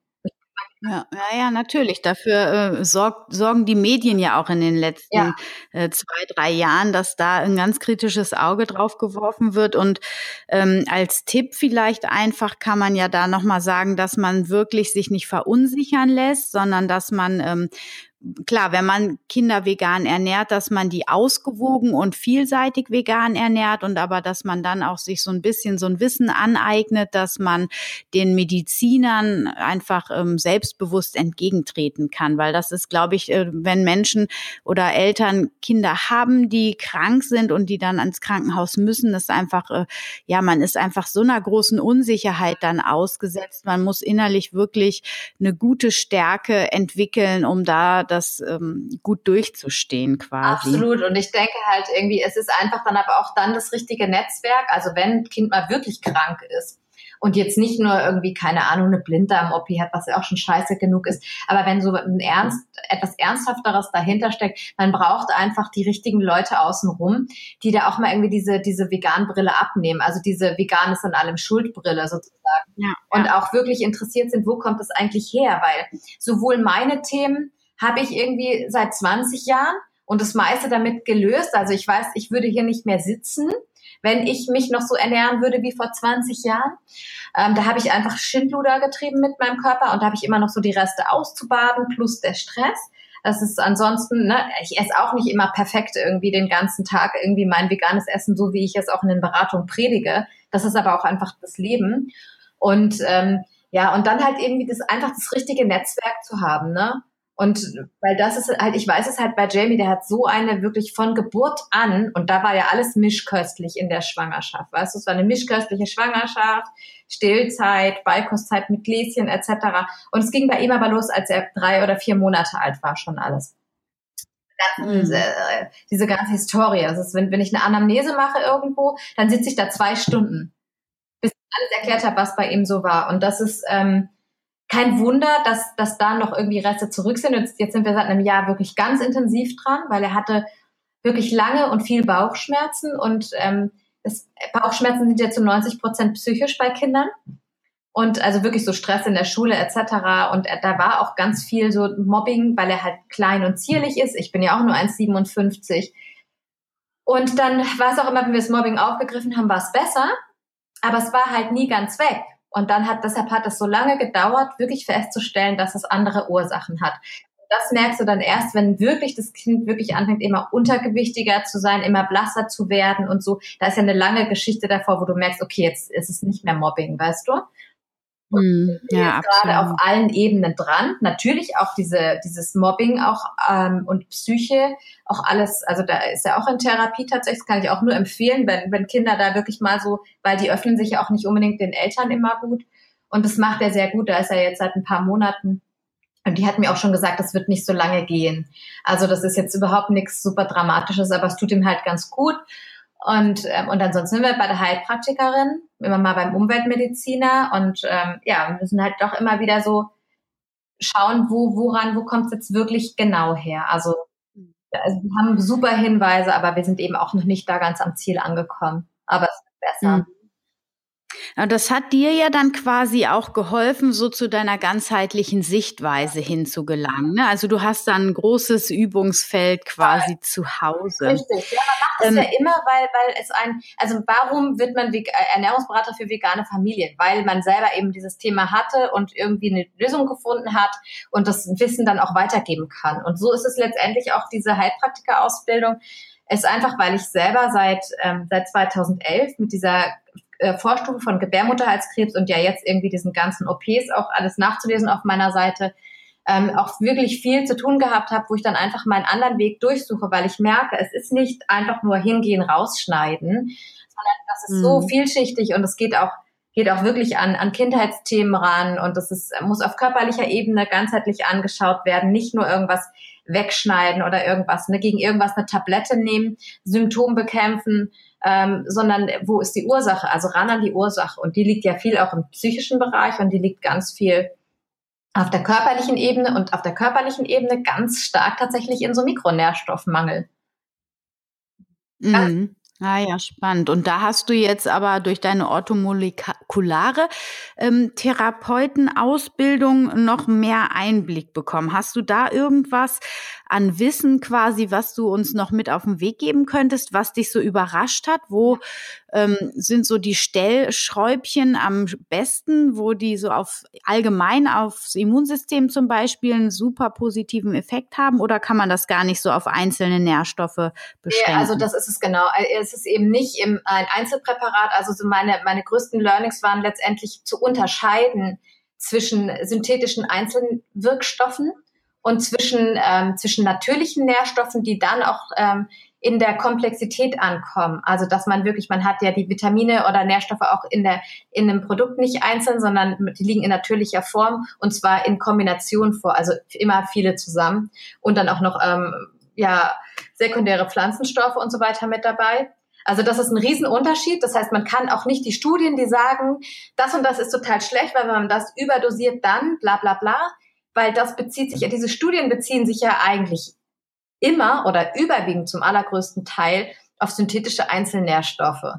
[0.85, 2.03] Ja, ja, ja, natürlich.
[2.03, 5.35] Dafür äh, sorgt, sorgen die Medien ja auch in den letzten ja.
[5.71, 9.77] äh, zwei, drei Jahren, dass da ein ganz kritisches Auge drauf geworfen wird.
[9.77, 10.01] Und
[10.49, 15.09] ähm, als Tipp vielleicht einfach kann man ja da nochmal sagen, dass man wirklich sich
[15.09, 17.69] nicht verunsichern lässt, sondern dass man ähm,
[18.47, 23.99] klar, wenn man Kinder vegan ernährt, dass man die ausgewogen und vielseitig vegan ernährt und
[23.99, 27.69] aber, dass man dann auch sich so ein bisschen so ein Wissen aneignet, dass man
[28.15, 34.29] den Medizinern einfach ähm, selbstbewusst entgegentreten kann, weil das ist, glaube ich, äh, wenn Menschen
[34.65, 39.71] oder Eltern Kinder haben, die krank sind und die dann ans Krankenhaus müssen, ist einfach,
[39.71, 39.87] äh,
[40.27, 43.65] ja, man ist einfach so einer großen Unsicherheit dann ausgesetzt.
[43.65, 45.03] Man muss innerlich wirklich
[45.41, 50.69] eine gute Stärke entwickeln, um da das ähm, gut durchzustehen quasi.
[50.69, 51.03] Absolut.
[51.03, 54.67] Und ich denke halt irgendwie, es ist einfach dann aber auch dann das richtige Netzwerk.
[54.69, 56.83] Also wenn ein Kind mal wirklich krank ist,
[57.23, 60.77] und jetzt nicht nur irgendwie, keine Ahnung, eine Blinddarm-OP hat, was ja auch schon scheiße
[60.77, 65.85] genug ist, aber wenn so ein ernst, etwas Ernsthafteres dahinter steckt, man braucht einfach die
[65.85, 67.29] richtigen Leute außenrum,
[67.63, 71.37] die da auch mal irgendwie diese, diese Vegan-Brille abnehmen, also diese vegan ist an allem
[71.37, 73.39] Schuldbrille sozusagen ja, und ja.
[73.39, 77.53] auch wirklich interessiert sind, wo kommt das eigentlich her, weil sowohl meine Themen
[77.83, 81.55] habe ich irgendwie seit 20 Jahren und das meiste damit gelöst.
[81.55, 83.51] Also ich weiß, ich würde hier nicht mehr sitzen,
[84.03, 86.73] wenn ich mich noch so ernähren würde wie vor 20 Jahren.
[87.37, 90.39] Ähm, da habe ich einfach Schindluder getrieben mit meinem Körper und da habe ich immer
[90.39, 92.79] noch so die Reste auszubaden plus der Stress.
[93.25, 97.47] Das ist ansonsten, ne, ich esse auch nicht immer perfekt irgendwie den ganzen Tag irgendwie
[97.47, 100.27] mein veganes Essen, so wie ich es auch in den Beratungen predige.
[100.51, 102.09] Das ist aber auch einfach das Leben.
[102.59, 107.03] Und ähm, ja, und dann halt irgendwie das einfach das richtige Netzwerk zu haben, ne?
[107.35, 107.59] Und
[108.01, 110.93] weil das ist halt, ich weiß es halt bei Jamie, der hat so eine wirklich
[110.93, 115.07] von Geburt an, und da war ja alles mischköstlich in der Schwangerschaft, weißt du, es
[115.07, 116.69] war eine mischköstliche Schwangerschaft,
[117.09, 119.49] Stillzeit, Beikostzeit mit Gläschen etc.
[120.13, 122.97] Und es ging bei ihm aber los, als er drei oder vier Monate alt war,
[122.97, 123.55] schon alles.
[124.77, 125.13] Ganzen, mhm.
[125.13, 126.87] äh, diese ganze Historie.
[126.87, 130.55] Also wenn, wenn ich eine Anamnese mache irgendwo, dann sitze ich da zwei Stunden,
[131.21, 133.09] bis ich alles erklärt habe, was bei ihm so war.
[133.09, 134.09] Und das ist, ähm,
[134.73, 137.35] kein Wunder, dass, dass da noch irgendwie Reste zurück sind.
[137.35, 140.47] Jetzt, jetzt sind wir seit einem Jahr wirklich ganz intensiv dran, weil er hatte
[141.03, 143.71] wirklich lange und viel Bauchschmerzen und ähm,
[144.03, 147.09] das, Bauchschmerzen sind ja zu 90 Prozent psychisch bei Kindern
[147.93, 150.33] und also wirklich so Stress in der Schule etc.
[150.33, 154.17] Und da war auch ganz viel so Mobbing, weil er halt klein und zierlich ist.
[154.17, 155.93] Ich bin ja auch nur 1,57.
[157.05, 160.09] Und dann war es auch immer, wenn wir das Mobbing aufgegriffen haben, war es besser,
[160.81, 162.23] aber es war halt nie ganz weg.
[162.53, 166.81] Und dann hat, deshalb hat es so lange gedauert, wirklich festzustellen, dass es andere Ursachen
[166.81, 166.95] hat.
[167.49, 171.83] Das merkst du dann erst, wenn wirklich das Kind wirklich anfängt, immer untergewichtiger zu sein,
[171.83, 173.41] immer blasser zu werden und so.
[173.61, 176.45] Da ist ja eine lange Geschichte davor, wo du merkst, okay, jetzt ist es nicht
[176.45, 177.33] mehr Mobbing, weißt du?
[178.41, 180.97] Mm, ja, gerade auf allen Ebenen dran.
[181.01, 186.41] Natürlich auch diese, dieses Mobbing auch ähm, und Psyche, auch alles, also da ist ja
[186.41, 189.61] auch in Therapie tatsächlich, das kann ich auch nur empfehlen, wenn, wenn Kinder da wirklich
[189.61, 192.65] mal so, weil die öffnen sich ja auch nicht unbedingt den Eltern immer gut.
[193.09, 195.61] Und das macht er sehr gut, da ist er jetzt seit ein paar Monaten.
[196.25, 198.49] Und die hat mir auch schon gesagt, das wird nicht so lange gehen.
[198.85, 202.37] Also das ist jetzt überhaupt nichts super Dramatisches, aber es tut ihm halt ganz gut.
[203.05, 208.21] Und, ähm, und ansonsten sind wir bei der Heilpraktikerin, immer mal beim Umweltmediziner und ähm,
[208.25, 209.87] ja, wir müssen halt doch immer wieder so
[210.79, 213.71] schauen, wo, woran, wo kommt es jetzt wirklich genau her.
[213.71, 213.95] Also,
[214.73, 217.97] also wir haben super Hinweise, aber wir sind eben auch noch nicht da ganz am
[217.97, 218.89] Ziel angekommen.
[219.07, 219.97] Aber es wird besser.
[219.99, 220.22] Mhm.
[221.37, 227.15] Das hat dir ja dann quasi auch geholfen, so zu deiner ganzheitlichen Sichtweise hinzugelangen.
[227.15, 227.27] Ne?
[227.27, 231.09] Also du hast dann ein großes Übungsfeld quasi zu Hause.
[231.09, 234.77] Richtig, ja, man macht das ähm, ja immer, weil, weil es ein, also warum wird
[234.77, 235.05] man äh,
[235.35, 236.95] Ernährungsberater für vegane Familien?
[236.99, 240.75] Weil man selber eben dieses Thema hatte und irgendwie eine Lösung gefunden hat
[241.11, 243.03] und das Wissen dann auch weitergeben kann.
[243.05, 245.77] Und so ist es letztendlich auch diese Heilpraktika-Ausbildung.
[246.27, 249.85] Es ist einfach, weil ich selber seit, ähm, seit 2011 mit dieser
[250.43, 255.05] äh, Vorstufe von Gebärmutterhalskrebs und ja jetzt irgendwie diesen ganzen OPs auch alles nachzulesen auf
[255.05, 255.73] meiner Seite,
[256.27, 259.61] ähm, auch wirklich viel zu tun gehabt habe, wo ich dann einfach meinen anderen Weg
[259.61, 264.63] durchsuche, weil ich merke, es ist nicht einfach nur hingehen, rausschneiden, sondern das ist mhm.
[264.63, 266.11] so vielschichtig und es geht auch
[266.55, 271.25] geht auch wirklich an, an Kindheitsthemen ran und das ist, muss auf körperlicher Ebene ganzheitlich
[271.25, 272.87] angeschaut werden, nicht nur irgendwas
[273.25, 277.93] wegschneiden oder irgendwas, ne, gegen irgendwas eine Tablette nehmen, Symptom bekämpfen,
[278.25, 280.11] ähm, sondern wo ist die Ursache?
[280.11, 281.21] Also ran an die Ursache.
[281.21, 284.31] Und die liegt ja viel auch im psychischen Bereich und die liegt ganz viel
[285.15, 290.29] auf der körperlichen Ebene und auf der körperlichen Ebene ganz stark tatsächlich in so Mikronährstoffmangel.
[291.99, 292.57] Mhm.
[292.81, 293.71] Ah ja, spannend.
[293.71, 295.49] Und da hast du jetzt aber durch deine
[296.53, 297.09] orthomolekulare
[297.57, 301.73] ähm, Therapeutenausbildung noch mehr Einblick bekommen.
[301.73, 303.01] Hast du da irgendwas
[303.49, 307.31] an Wissen quasi, was du uns noch mit auf den Weg geben könntest, was dich
[307.31, 308.21] so überrascht hat?
[308.29, 308.59] Wo
[309.13, 315.87] ähm, sind so die Stellschräubchen am besten, wo die so auf allgemein aufs Immunsystem zum
[315.87, 318.21] Beispiel einen super positiven Effekt haben?
[318.21, 320.71] Oder kann man das gar nicht so auf einzelne Nährstoffe
[321.03, 321.33] beschränken?
[321.33, 322.25] Ja, also das ist es genau.
[322.59, 324.71] Es ist eben nicht im, ein Einzelpräparat.
[324.73, 328.39] Also so meine, meine größten Learnings waren letztendlich zu unterscheiden
[328.77, 331.53] zwischen synthetischen Einzelwirkstoffen
[332.03, 335.69] und zwischen, ähm, zwischen natürlichen Nährstoffen, die dann auch ähm,
[336.01, 337.81] in der Komplexität ankommen.
[337.85, 341.49] Also dass man wirklich, man hat ja die Vitamine oder Nährstoffe auch in der in
[341.49, 346.17] einem Produkt nicht einzeln, sondern die liegen in natürlicher Form und zwar in Kombination vor,
[346.17, 347.71] also immer viele zusammen
[348.01, 348.93] und dann auch noch ähm,
[349.37, 349.73] ja
[350.15, 352.51] sekundäre Pflanzenstoffe und so weiter mit dabei.
[352.85, 354.23] Also das ist ein Riesenunterschied.
[354.23, 356.39] Das heißt, man kann auch nicht die Studien, die sagen,
[356.77, 360.17] das und das ist total schlecht, weil wenn man das überdosiert, dann bla bla bla,
[360.75, 363.55] weil das bezieht sich, ja, diese Studien beziehen sich ja eigentlich
[364.21, 368.79] immer oder überwiegend zum allergrößten Teil auf synthetische Einzelnährstoffe.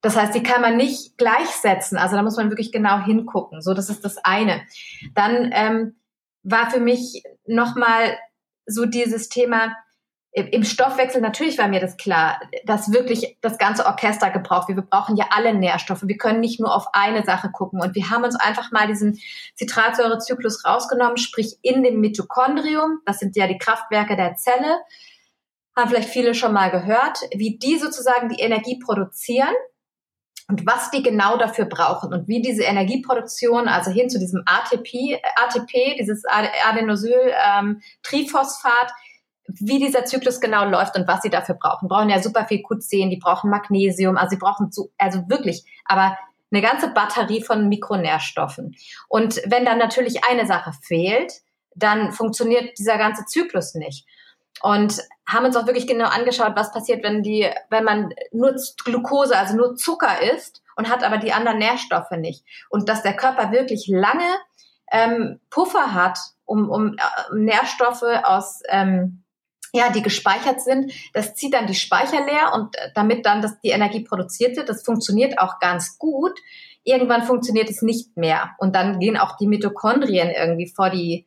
[0.00, 1.98] Das heißt, die kann man nicht gleichsetzen.
[1.98, 3.60] Also da muss man wirklich genau hingucken.
[3.60, 4.62] So, das ist das eine.
[5.14, 6.00] Dann ähm,
[6.42, 8.16] war für mich nochmal
[8.64, 9.76] so dieses Thema,
[10.46, 14.78] im Stoffwechsel, natürlich war mir das klar, dass wirklich das ganze Orchester gebraucht wird.
[14.78, 16.02] Wir brauchen ja alle Nährstoffe.
[16.04, 17.80] Wir können nicht nur auf eine Sache gucken.
[17.80, 19.18] Und wir haben uns einfach mal diesen
[19.54, 23.00] Zitratsäurezyklus rausgenommen, sprich in dem Mitochondrium.
[23.06, 24.78] Das sind ja die Kraftwerke der Zelle.
[25.76, 29.54] Haben vielleicht viele schon mal gehört, wie die sozusagen die Energie produzieren
[30.48, 35.20] und was die genau dafür brauchen und wie diese Energieproduktion, also hin zu diesem ATP,
[35.36, 37.82] ATP dieses Adenosyl ähm,
[39.48, 41.86] wie dieser Zyklus genau läuft und was sie dafür brauchen.
[41.86, 45.64] Die brauchen ja super viel Q10, die brauchen Magnesium, also sie brauchen so, also wirklich,
[45.84, 46.16] aber
[46.50, 48.76] eine ganze Batterie von Mikronährstoffen.
[49.08, 51.32] Und wenn dann natürlich eine Sache fehlt,
[51.74, 54.06] dann funktioniert dieser ganze Zyklus nicht.
[54.60, 59.36] Und haben uns auch wirklich genau angeschaut, was passiert, wenn die, wenn man nur Glucose,
[59.36, 62.44] also nur Zucker isst und hat aber die anderen Nährstoffe nicht.
[62.68, 64.28] Und dass der Körper wirklich lange
[64.90, 69.22] ähm, Puffer hat, um, um äh, Nährstoffe aus ähm,
[69.72, 73.60] ja, die gespeichert sind, das zieht dann die Speicher leer und äh, damit dann das,
[73.60, 76.38] die Energie produziert wird, das funktioniert auch ganz gut.
[76.84, 81.26] Irgendwann funktioniert es nicht mehr und dann gehen auch die Mitochondrien irgendwie vor die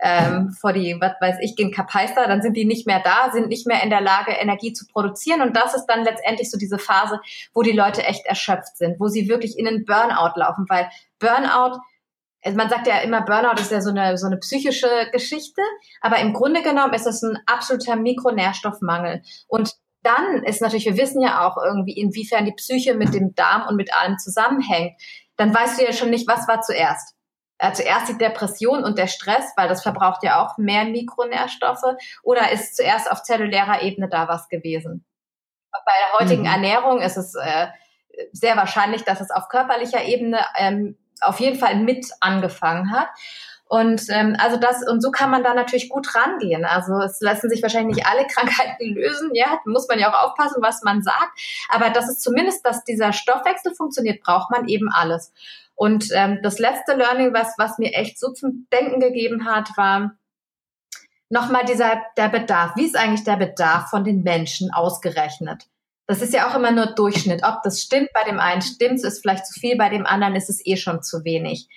[0.00, 3.48] ähm, vor die, was weiß ich, gehen Kapeister, dann sind die nicht mehr da, sind
[3.48, 5.42] nicht mehr in der Lage, Energie zu produzieren.
[5.42, 7.20] Und das ist dann letztendlich so diese Phase,
[7.52, 11.80] wo die Leute echt erschöpft sind, wo sie wirklich in einen Burnout laufen, weil Burnout
[12.54, 15.60] man sagt ja immer, Burnout ist ja so eine, so eine psychische Geschichte,
[16.00, 19.22] aber im Grunde genommen ist es ein absoluter Mikronährstoffmangel.
[19.48, 23.66] Und dann ist natürlich, wir wissen ja auch irgendwie, inwiefern die Psyche mit dem Darm
[23.68, 25.00] und mit allem zusammenhängt.
[25.36, 27.14] Dann weißt du ja schon nicht, was war zuerst.
[27.58, 32.52] Äh, zuerst die Depression und der Stress, weil das verbraucht ja auch mehr Mikronährstoffe, oder
[32.52, 35.04] ist zuerst auf zellulärer Ebene da was gewesen?
[35.72, 36.48] Bei der heutigen mhm.
[36.48, 37.66] Ernährung ist es äh,
[38.32, 43.08] sehr wahrscheinlich, dass es auf körperlicher Ebene ähm, auf jeden Fall mit angefangen hat.
[43.68, 46.64] Und ähm, also das und so kann man da natürlich gut rangehen.
[46.64, 49.30] Also es lassen sich wahrscheinlich nicht alle Krankheiten lösen.
[49.34, 51.38] Ja, muss man ja auch aufpassen, was man sagt.
[51.68, 55.32] Aber das ist zumindest, dass dieser Stoffwechsel funktioniert, braucht man eben alles.
[55.74, 60.12] Und ähm, das letzte Learning, was was mir echt so zum Denken gegeben hat, war
[61.28, 62.72] nochmal dieser der Bedarf.
[62.74, 65.66] Wie ist eigentlich der Bedarf von den Menschen ausgerechnet?
[66.08, 67.42] Das ist ja auch immer nur Durchschnitt.
[67.44, 70.48] Ob das stimmt, bei dem einen stimmt, ist vielleicht zu viel, bei dem anderen ist
[70.48, 71.68] es eh schon zu wenig.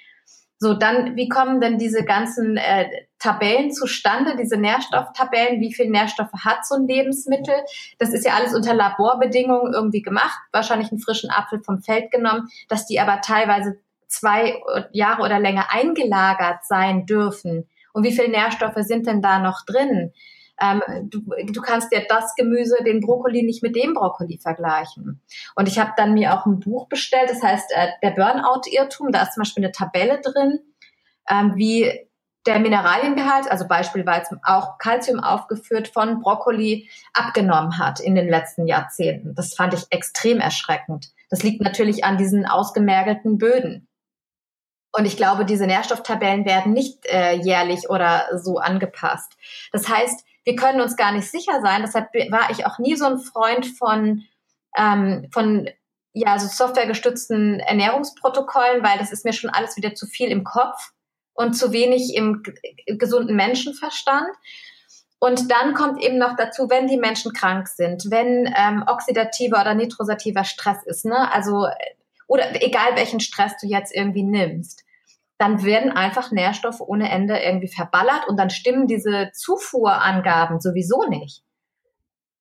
[0.57, 2.87] So, dann, wie kommen denn diese ganzen äh,
[3.19, 5.59] Tabellen zustande, diese Nährstofftabellen?
[5.59, 7.55] Wie viel Nährstoffe hat so ein Lebensmittel?
[7.99, 12.47] Das ist ja alles unter Laborbedingungen irgendwie gemacht, wahrscheinlich einen frischen Apfel vom Feld genommen,
[12.69, 14.61] dass die aber teilweise zwei
[14.91, 17.67] Jahre oder länger eingelagert sein dürfen.
[17.91, 20.13] Und wie viele Nährstoffe sind denn da noch drin?
[20.61, 25.21] Ähm, du, du kannst ja das Gemüse, den Brokkoli nicht mit dem Brokkoli vergleichen.
[25.55, 29.11] Und ich habe dann mir auch ein Buch bestellt, das heißt äh, der Burnout-Irrtum.
[29.11, 30.59] Da ist zum Beispiel eine Tabelle drin,
[31.29, 32.07] ähm, wie
[32.45, 39.35] der Mineraliengehalt, also beispielsweise auch Kalzium aufgeführt, von Brokkoli abgenommen hat in den letzten Jahrzehnten.
[39.35, 41.11] Das fand ich extrem erschreckend.
[41.29, 43.87] Das liegt natürlich an diesen ausgemergelten Böden.
[44.91, 49.37] Und ich glaube, diese Nährstofftabellen werden nicht äh, jährlich oder so angepasst.
[49.71, 51.81] Das heißt, wir können uns gar nicht sicher sein.
[51.81, 54.23] Deshalb war ich auch nie so ein Freund von,
[54.77, 55.69] ähm, von
[56.13, 60.91] ja, so softwaregestützten Ernährungsprotokollen, weil das ist mir schon alles wieder zu viel im Kopf
[61.33, 62.43] und zu wenig im
[62.85, 64.27] gesunden Menschenverstand.
[65.19, 69.75] Und dann kommt eben noch dazu, wenn die Menschen krank sind, wenn ähm, oxidativer oder
[69.75, 71.31] nitrosativer Stress ist, ne?
[71.31, 71.67] Also
[72.27, 74.83] oder egal welchen Stress du jetzt irgendwie nimmst,
[75.41, 81.41] dann werden einfach Nährstoffe ohne Ende irgendwie verballert und dann stimmen diese Zufuhrangaben sowieso nicht.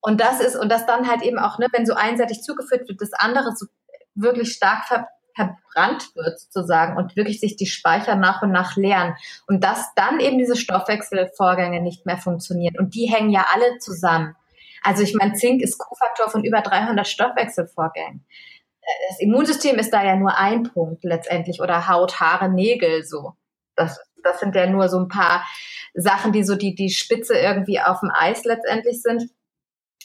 [0.03, 3.01] Und das ist, und das dann halt eben auch, ne, wenn so einseitig zugeführt wird,
[3.01, 3.67] das andere so
[4.15, 9.15] wirklich stark ver verbrannt wird sozusagen und wirklich sich die Speicher nach und nach leeren
[9.47, 14.35] und dass dann eben diese Stoffwechselvorgänge nicht mehr funktionieren und die hängen ja alle zusammen.
[14.83, 18.27] Also ich meine, Zink ist Kofaktor von über 300 Stoffwechselvorgängen
[19.09, 23.34] das Immunsystem ist da ja nur ein Punkt letztendlich oder Haut, Haare, Nägel so.
[23.76, 25.45] Das, das sind ja nur so ein paar
[25.95, 29.30] Sachen, die so die, die Spitze irgendwie auf dem Eis letztendlich sind.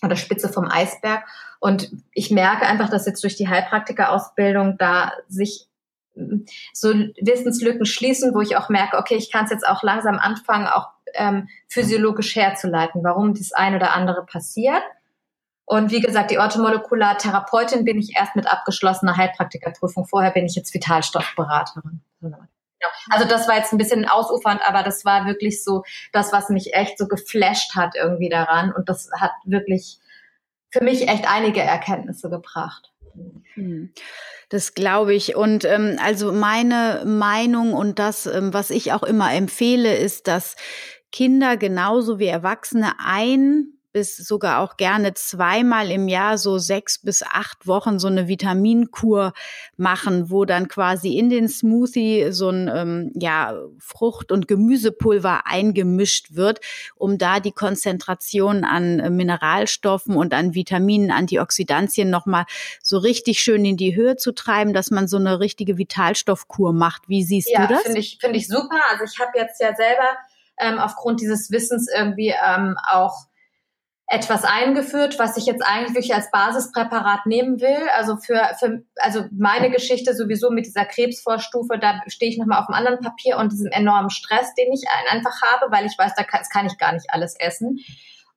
[0.04, 1.24] oder Spitze vom Eisberg.
[1.60, 5.68] Und ich merke einfach, dass jetzt durch die Heilpraktika-Ausbildung da sich
[6.74, 10.68] so Wissenslücken schließen, wo ich auch merke, okay, ich kann es jetzt auch langsam anfangen,
[10.68, 14.82] auch ähm, physiologisch herzuleiten, warum das eine oder andere passiert.
[15.66, 20.06] Und wie gesagt, die Orthomolekulartherapeutin bin ich erst mit abgeschlossener Heilpraktikerprüfung.
[20.06, 22.02] Vorher bin ich jetzt Vitalstoffberaterin.
[23.10, 26.76] Also das war jetzt ein bisschen ausufernd, aber das war wirklich so das, was mich
[26.76, 28.72] echt so geflasht hat irgendwie daran.
[28.74, 29.98] Und das hat wirklich
[30.70, 32.92] für mich echt einige Erkenntnisse gebracht.
[33.54, 33.92] Hm.
[34.50, 35.36] Das glaube ich.
[35.36, 40.56] Und ähm, also meine Meinung und das, ähm, was ich auch immer empfehle, ist, dass
[41.12, 47.24] Kinder genauso wie Erwachsene ein bis sogar auch gerne zweimal im Jahr so sechs bis
[47.24, 49.32] acht Wochen so eine Vitaminkur
[49.78, 56.36] machen, wo dann quasi in den Smoothie so ein ähm, ja, Frucht- und Gemüsepulver eingemischt
[56.36, 56.60] wird,
[56.98, 62.44] um da die Konzentration an äh, Mineralstoffen und an Vitaminen, Antioxidantien nochmal
[62.84, 67.08] so richtig schön in die Höhe zu treiben, dass man so eine richtige Vitalstoffkur macht.
[67.08, 67.84] Wie siehst ja, du das?
[67.84, 68.82] Finde ich, finde ich super.
[68.92, 70.18] Also ich habe jetzt ja selber
[70.58, 73.28] ähm, aufgrund dieses Wissens irgendwie ähm, auch
[74.08, 77.90] etwas eingeführt, was ich jetzt eigentlich wirklich als Basispräparat nehmen will.
[77.96, 82.68] Also für, für also meine Geschichte sowieso mit dieser Krebsvorstufe, da stehe ich nochmal auf
[82.68, 86.24] einem anderen Papier und diesem enormen Stress, den ich einfach habe, weil ich weiß, da
[86.24, 87.80] kann, das kann ich gar nicht alles essen.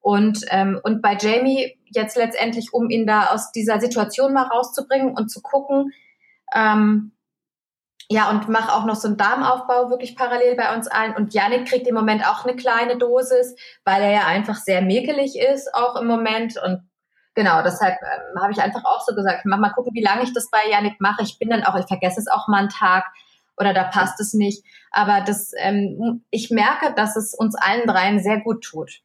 [0.01, 5.15] Und, ähm, und bei Jamie jetzt letztendlich, um ihn da aus dieser Situation mal rauszubringen
[5.15, 5.93] und zu gucken,
[6.55, 7.13] ähm,
[8.11, 11.15] ja, und mache auch noch so einen Darmaufbau wirklich parallel bei uns allen.
[11.15, 13.55] Und Janik kriegt im Moment auch eine kleine Dosis,
[13.85, 16.57] weil er ja einfach sehr mäkelig ist, auch im Moment.
[16.57, 16.89] Und
[17.35, 20.33] genau, deshalb ähm, habe ich einfach auch so gesagt, mach mal gucken, wie lange ich
[20.33, 21.23] das bei Janik mache.
[21.23, 23.05] Ich bin dann auch, ich vergesse es auch mal einen Tag
[23.59, 24.65] oder da passt es nicht.
[24.91, 29.03] Aber das, ähm, ich merke, dass es uns allen dreien sehr gut tut.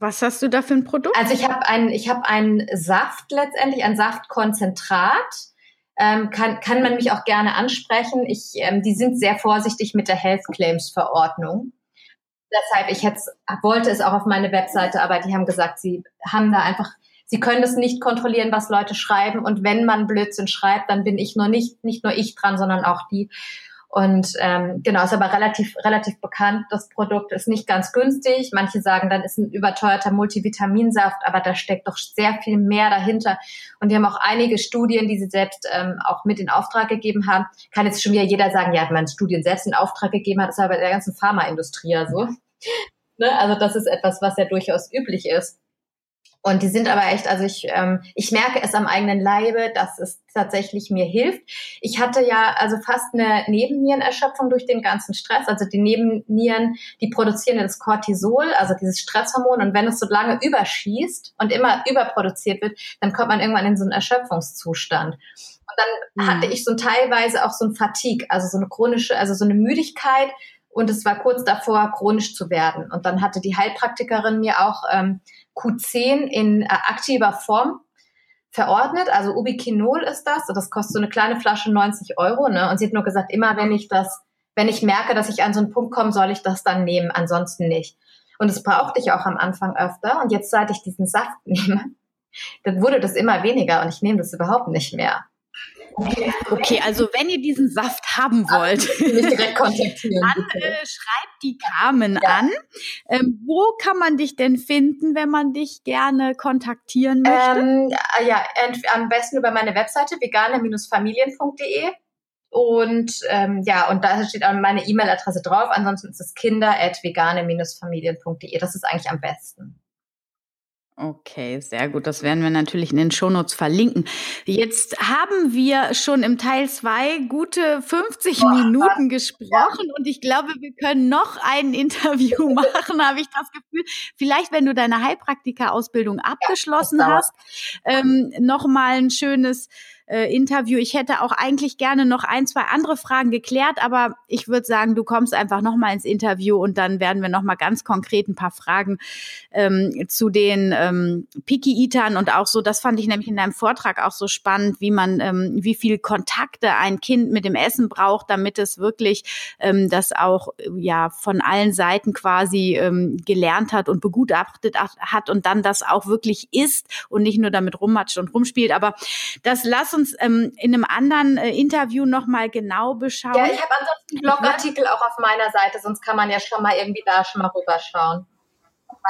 [0.00, 1.16] Was hast du da für ein Produkt?
[1.16, 5.53] Also ich habe einen, ich habe einen Saft letztendlich, ein Saftkonzentrat
[5.96, 8.24] ähm, kann, kann man mich auch gerne ansprechen.
[8.26, 11.72] Ich, ähm, die sind sehr vorsichtig mit der Health Claims Verordnung.
[12.50, 13.30] Deshalb, ich jetzt,
[13.62, 16.90] wollte es auch auf meine Webseite, aber die haben gesagt, sie haben da einfach,
[17.26, 19.44] sie können es nicht kontrollieren, was Leute schreiben.
[19.44, 22.84] Und wenn man Blödsinn schreibt, dann bin ich nur nicht, nicht nur ich dran, sondern
[22.84, 23.30] auch die.
[23.94, 26.66] Und ähm, genau, ist aber relativ, relativ bekannt.
[26.68, 28.50] Das Produkt ist nicht ganz günstig.
[28.52, 33.38] Manche sagen, dann ist ein überteuerter Multivitaminsaft, aber da steckt doch sehr viel mehr dahinter.
[33.78, 37.28] Und die haben auch einige Studien, die sie selbst ähm, auch mit in Auftrag gegeben
[37.28, 37.46] haben.
[37.70, 40.48] Kann jetzt schon wieder jeder sagen, ja, wenn man Studien selbst in Auftrag gegeben hat,
[40.48, 42.26] ist aber der ganzen Pharmaindustrie ja so.
[43.18, 43.38] ne?
[43.38, 45.60] Also das ist etwas, was ja durchaus üblich ist.
[46.46, 49.98] Und die sind aber echt, also ich, ähm, ich merke es am eigenen Leibe, dass
[49.98, 51.40] es tatsächlich mir hilft.
[51.80, 55.48] Ich hatte ja also fast eine Nebennierenerschöpfung durch den ganzen Stress.
[55.48, 59.62] Also die Nebennieren, die produzieren das Cortisol, also dieses Stresshormon.
[59.62, 63.78] Und wenn es so lange überschießt und immer überproduziert wird, dann kommt man irgendwann in
[63.78, 65.14] so einen Erschöpfungszustand.
[65.14, 66.30] Und dann mhm.
[66.30, 69.54] hatte ich so teilweise auch so ein Fatigue, also so eine chronische, also so eine
[69.54, 70.28] Müdigkeit.
[70.68, 72.92] Und es war kurz davor, chronisch zu werden.
[72.92, 75.20] Und dann hatte die Heilpraktikerin mir auch ähm,
[75.56, 77.80] Q10 in äh, aktiver Form
[78.50, 79.08] verordnet.
[79.12, 80.46] Also Ubiquinol ist das.
[80.46, 82.48] Das kostet so eine kleine Flasche 90 Euro.
[82.48, 82.70] Ne?
[82.70, 84.22] Und sie hat nur gesagt, immer wenn ich das,
[84.54, 87.10] wenn ich merke, dass ich an so einen Punkt komme, soll ich das dann nehmen,
[87.10, 87.98] ansonsten nicht.
[88.38, 90.20] Und das brauchte ich auch am Anfang öfter.
[90.22, 91.84] Und jetzt, seit ich diesen Saft nehme,
[92.62, 95.24] dann wurde das immer weniger und ich nehme das überhaupt nicht mehr.
[95.96, 102.18] Okay, also wenn ihr diesen Saft haben wollt, direkt kontaktieren, dann äh, schreibt die Carmen
[102.22, 102.28] ja.
[102.28, 102.50] an.
[103.08, 107.60] Ähm, wo kann man dich denn finden, wenn man dich gerne kontaktieren möchte?
[107.60, 107.92] Ähm,
[108.26, 108.44] ja,
[108.92, 111.90] am besten über meine Webseite vegane-familien.de.
[112.50, 115.70] Und ähm, ja, und da steht auch meine E-Mail-Adresse drauf.
[115.70, 118.58] Ansonsten ist es kinder.vegane-familien.de.
[118.58, 119.80] Das ist eigentlich am besten.
[120.96, 122.06] Okay, sehr gut.
[122.06, 124.04] Das werden wir natürlich in den Shownotes verlinken.
[124.44, 130.52] Jetzt haben wir schon im Teil zwei gute 50 Boah, Minuten gesprochen und ich glaube,
[130.60, 133.82] wir können noch ein Interview machen, habe ich das Gefühl.
[134.14, 137.32] Vielleicht, wenn du deine Heilpraktika-Ausbildung abgeschlossen ja, hast,
[137.84, 139.68] ähm, noch mal ein schönes
[140.06, 140.78] äh, Interview.
[140.78, 144.94] Ich hätte auch eigentlich gerne noch ein, zwei andere Fragen geklärt, aber ich würde sagen,
[144.94, 148.28] du kommst einfach noch mal ins Interview und dann werden wir noch mal ganz konkret
[148.28, 148.98] ein paar Fragen
[149.50, 154.04] ähm, zu den ähm, Piki-Eatern und auch so, das fand ich nämlich in deinem Vortrag
[154.04, 158.28] auch so spannend, wie man, ähm, wie viel Kontakte ein Kind mit dem Essen braucht,
[158.28, 164.00] damit es wirklich ähm, das auch ja von allen Seiten quasi ähm, gelernt hat und
[164.00, 168.72] begutachtet hat und dann das auch wirklich isst und nicht nur damit rummatscht und rumspielt.
[168.72, 168.94] Aber
[169.42, 173.34] das lass uns ähm, in einem anderen äh, Interview nochmal genau beschauen.
[173.34, 176.62] Ja, ich habe ansonsten einen Blogartikel auch auf meiner Seite, sonst kann man ja schon
[176.62, 178.26] mal irgendwie da schon mal rüberschauen.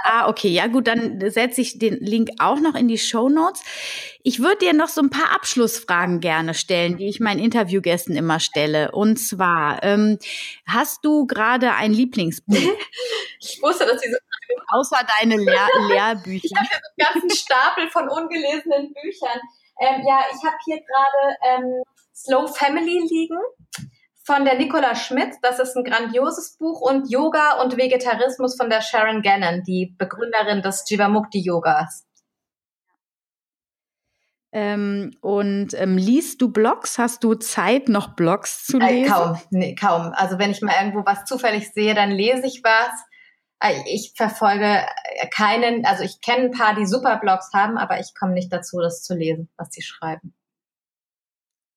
[0.02, 3.62] Ah, okay, ja gut, dann setze ich den Link auch noch in die Show Notes.
[4.24, 8.40] Ich würde dir noch so ein paar Abschlussfragen gerne stellen, die ich meinen Interviewgästen immer
[8.40, 8.90] stelle.
[8.90, 10.18] Und zwar, ähm,
[10.66, 12.56] hast du gerade ein Lieblingsbuch?
[13.38, 14.18] ich wusste, dass diese
[14.68, 16.44] Außer deine Lehr Lehrbücher.
[16.44, 19.40] Ich habe hier so einen ganzen Stapel von ungelesenen Büchern.
[19.80, 21.82] Ähm, ja, ich habe hier gerade ähm,
[22.14, 23.38] Slow Family liegen
[24.24, 25.34] von der Nicola Schmidt.
[25.42, 30.62] Das ist ein grandioses Buch und Yoga und Vegetarismus von der Sharon Gannon, die Begründerin
[30.62, 32.06] des Jivamukti Yogas.
[34.52, 36.96] Ähm, und ähm, liest du Blogs?
[36.96, 39.04] Hast du Zeit, noch Blogs zu lesen?
[39.04, 40.12] Äh, kaum, nee, kaum.
[40.14, 42.92] Also wenn ich mal irgendwo was zufällig sehe, dann lese ich was.
[43.58, 44.86] Äh, ich verfolge
[45.26, 48.80] keinen, also ich kenne ein paar, die super Blogs haben, aber ich komme nicht dazu,
[48.80, 50.34] das zu lesen, was sie schreiben.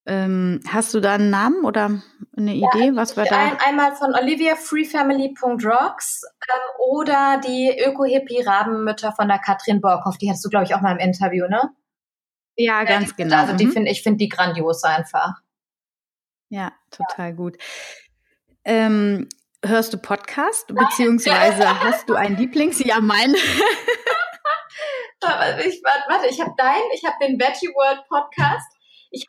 [0.05, 2.01] Ähm, hast du da einen Namen oder
[2.37, 2.87] eine Idee?
[2.87, 3.37] Ja, was war da?
[3.37, 10.17] Ein, einmal von Olivia Freefamily.rocks ähm, oder die Öko-Hippie-Rabenmütter von der Katrin Borkhoff.
[10.17, 11.71] Die hattest du, glaube ich, auch mal im Interview, ne?
[12.55, 13.35] Ja, ganz die, genau.
[13.35, 13.71] Also die mhm.
[13.73, 15.41] finde ich finde die grandios einfach.
[16.49, 17.35] Ja, total ja.
[17.35, 17.57] gut.
[18.63, 19.27] Ähm,
[19.67, 22.83] hörst du Podcast beziehungsweise hast du ein Lieblings?
[22.83, 23.33] Ja, mein.
[25.65, 28.67] ich, warte, ich habe deinen, ich habe den Veggie World Podcast.
[29.11, 29.25] Ich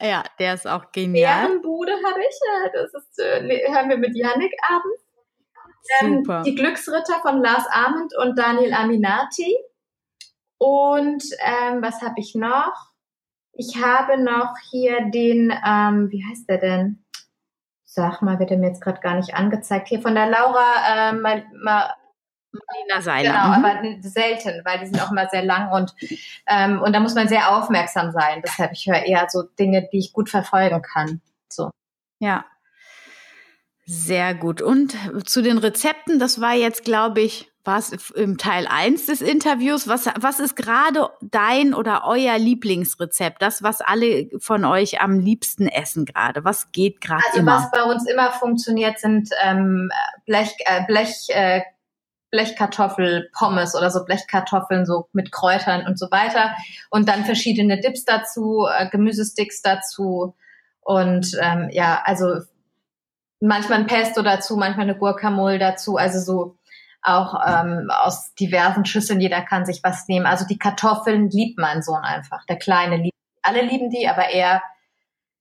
[0.00, 1.46] ja, der ist auch genial.
[1.46, 2.38] Bärenbude habe ich.
[2.72, 5.04] Das ist, äh, hören wir mit Yannick abends.
[6.00, 6.42] Ähm, Super.
[6.42, 9.56] Die Glücksritter von Lars Arment und Daniel Aminati.
[10.58, 12.90] Und ähm, was habe ich noch?
[13.52, 17.03] Ich habe noch hier den, ähm, wie heißt der denn?
[17.94, 19.86] Sag mal, wird er mir jetzt gerade gar nicht angezeigt.
[19.86, 21.94] Hier von der Laura äh, mal, mal,
[22.50, 23.30] Marlina Seiler.
[23.30, 23.64] Genau, mhm.
[23.64, 25.94] aber selten, weil die sind auch immer sehr lang und,
[26.48, 28.42] ähm, und da muss man sehr aufmerksam sein.
[28.44, 31.20] Deshalb, ich höre eher so Dinge, die ich gut verfolgen kann.
[31.48, 31.70] So.
[32.18, 32.44] Ja.
[33.86, 34.60] Sehr gut.
[34.60, 34.96] Und
[35.28, 39.88] zu den Rezepten, das war jetzt, glaube ich, was im Teil 1 des Interviews.
[39.88, 43.40] Was, was ist gerade dein oder euer Lieblingsrezept?
[43.40, 46.44] Das, was alle von euch am liebsten essen gerade?
[46.44, 47.52] Was geht gerade also immer?
[47.54, 49.90] Also was bei uns immer funktioniert, sind ähm,
[50.26, 51.62] Blech, äh, Blech äh,
[52.30, 56.56] Blechkartoffel, Pommes oder so Blechkartoffeln so mit Kräutern und so weiter
[56.90, 60.34] und dann verschiedene Dips dazu, äh, Gemüsesticks dazu
[60.80, 62.40] und ähm, ja, also
[63.38, 66.56] manchmal ein Pesto dazu, manchmal eine Guacamole dazu, also so
[67.04, 70.26] auch ähm, aus diversen Schüsseln, jeder kann sich was nehmen.
[70.26, 74.62] Also die Kartoffeln liebt mein Sohn einfach, der Kleine liebt, alle lieben die, aber er,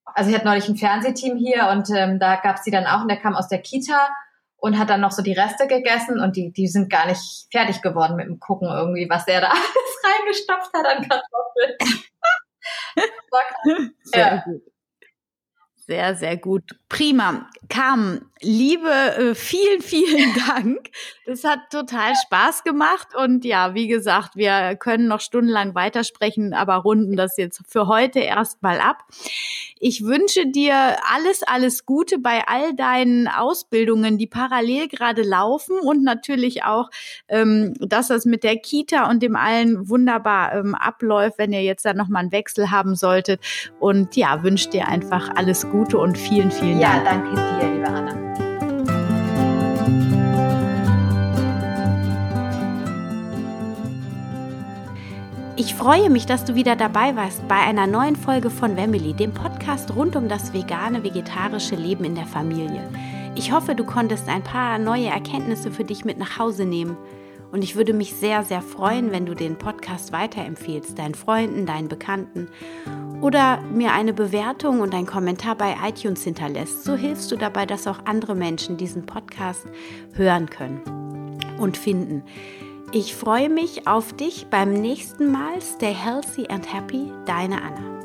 [0.06, 3.08] also ich hatte neulich ein Fernsehteam hier und ähm, da gab's die dann auch und
[3.08, 4.10] der kam aus der Kita
[4.58, 7.82] und hat dann noch so die Reste gegessen und die, die sind gar nicht fertig
[7.82, 11.78] geworden mit dem Gucken irgendwie, was der da alles reingestopft hat an Kartoffeln.
[14.04, 14.46] Sehr ja.
[15.86, 16.64] Sehr, sehr gut.
[16.88, 17.50] Prima.
[17.68, 20.92] Carmen, liebe, äh, vielen, vielen Dank.
[21.26, 23.10] Das hat total Spaß gemacht.
[23.16, 28.20] Und ja, wie gesagt, wir können noch stundenlang weitersprechen, aber runden das jetzt für heute
[28.20, 29.04] erstmal ab.
[29.80, 30.76] Ich wünsche dir
[31.14, 36.90] alles, alles Gute bei all deinen Ausbildungen, die parallel gerade laufen und natürlich auch,
[37.28, 41.84] ähm, dass das mit der Kita und dem allen wunderbar ähm, abläuft, wenn ihr jetzt
[41.84, 43.42] da nochmal einen Wechsel haben solltet.
[43.80, 47.04] Und ja, wünsche dir einfach alles Gute und vielen, vielen Dank.
[47.06, 48.24] Ja, danke dir, liebe Anna.
[55.56, 59.34] Ich freue mich, dass du wieder dabei warst bei einer neuen Folge von Wemily, dem
[59.34, 62.90] Podcast rund um das vegane, vegetarische Leben in der Familie.
[63.36, 66.98] Ich hoffe, du konntest ein paar neue Erkenntnisse für dich mit nach Hause nehmen.
[67.54, 71.88] Und ich würde mich sehr, sehr freuen, wenn du den Podcast weiterempfehlst, deinen Freunden, deinen
[71.88, 72.50] Bekannten
[73.22, 76.84] oder mir eine Bewertung und einen Kommentar bei iTunes hinterlässt.
[76.84, 79.68] So hilfst du dabei, dass auch andere Menschen diesen Podcast
[80.14, 80.82] hören können
[81.60, 82.24] und finden.
[82.92, 85.62] Ich freue mich auf dich beim nächsten Mal.
[85.62, 88.03] Stay healthy and happy, deine Anna.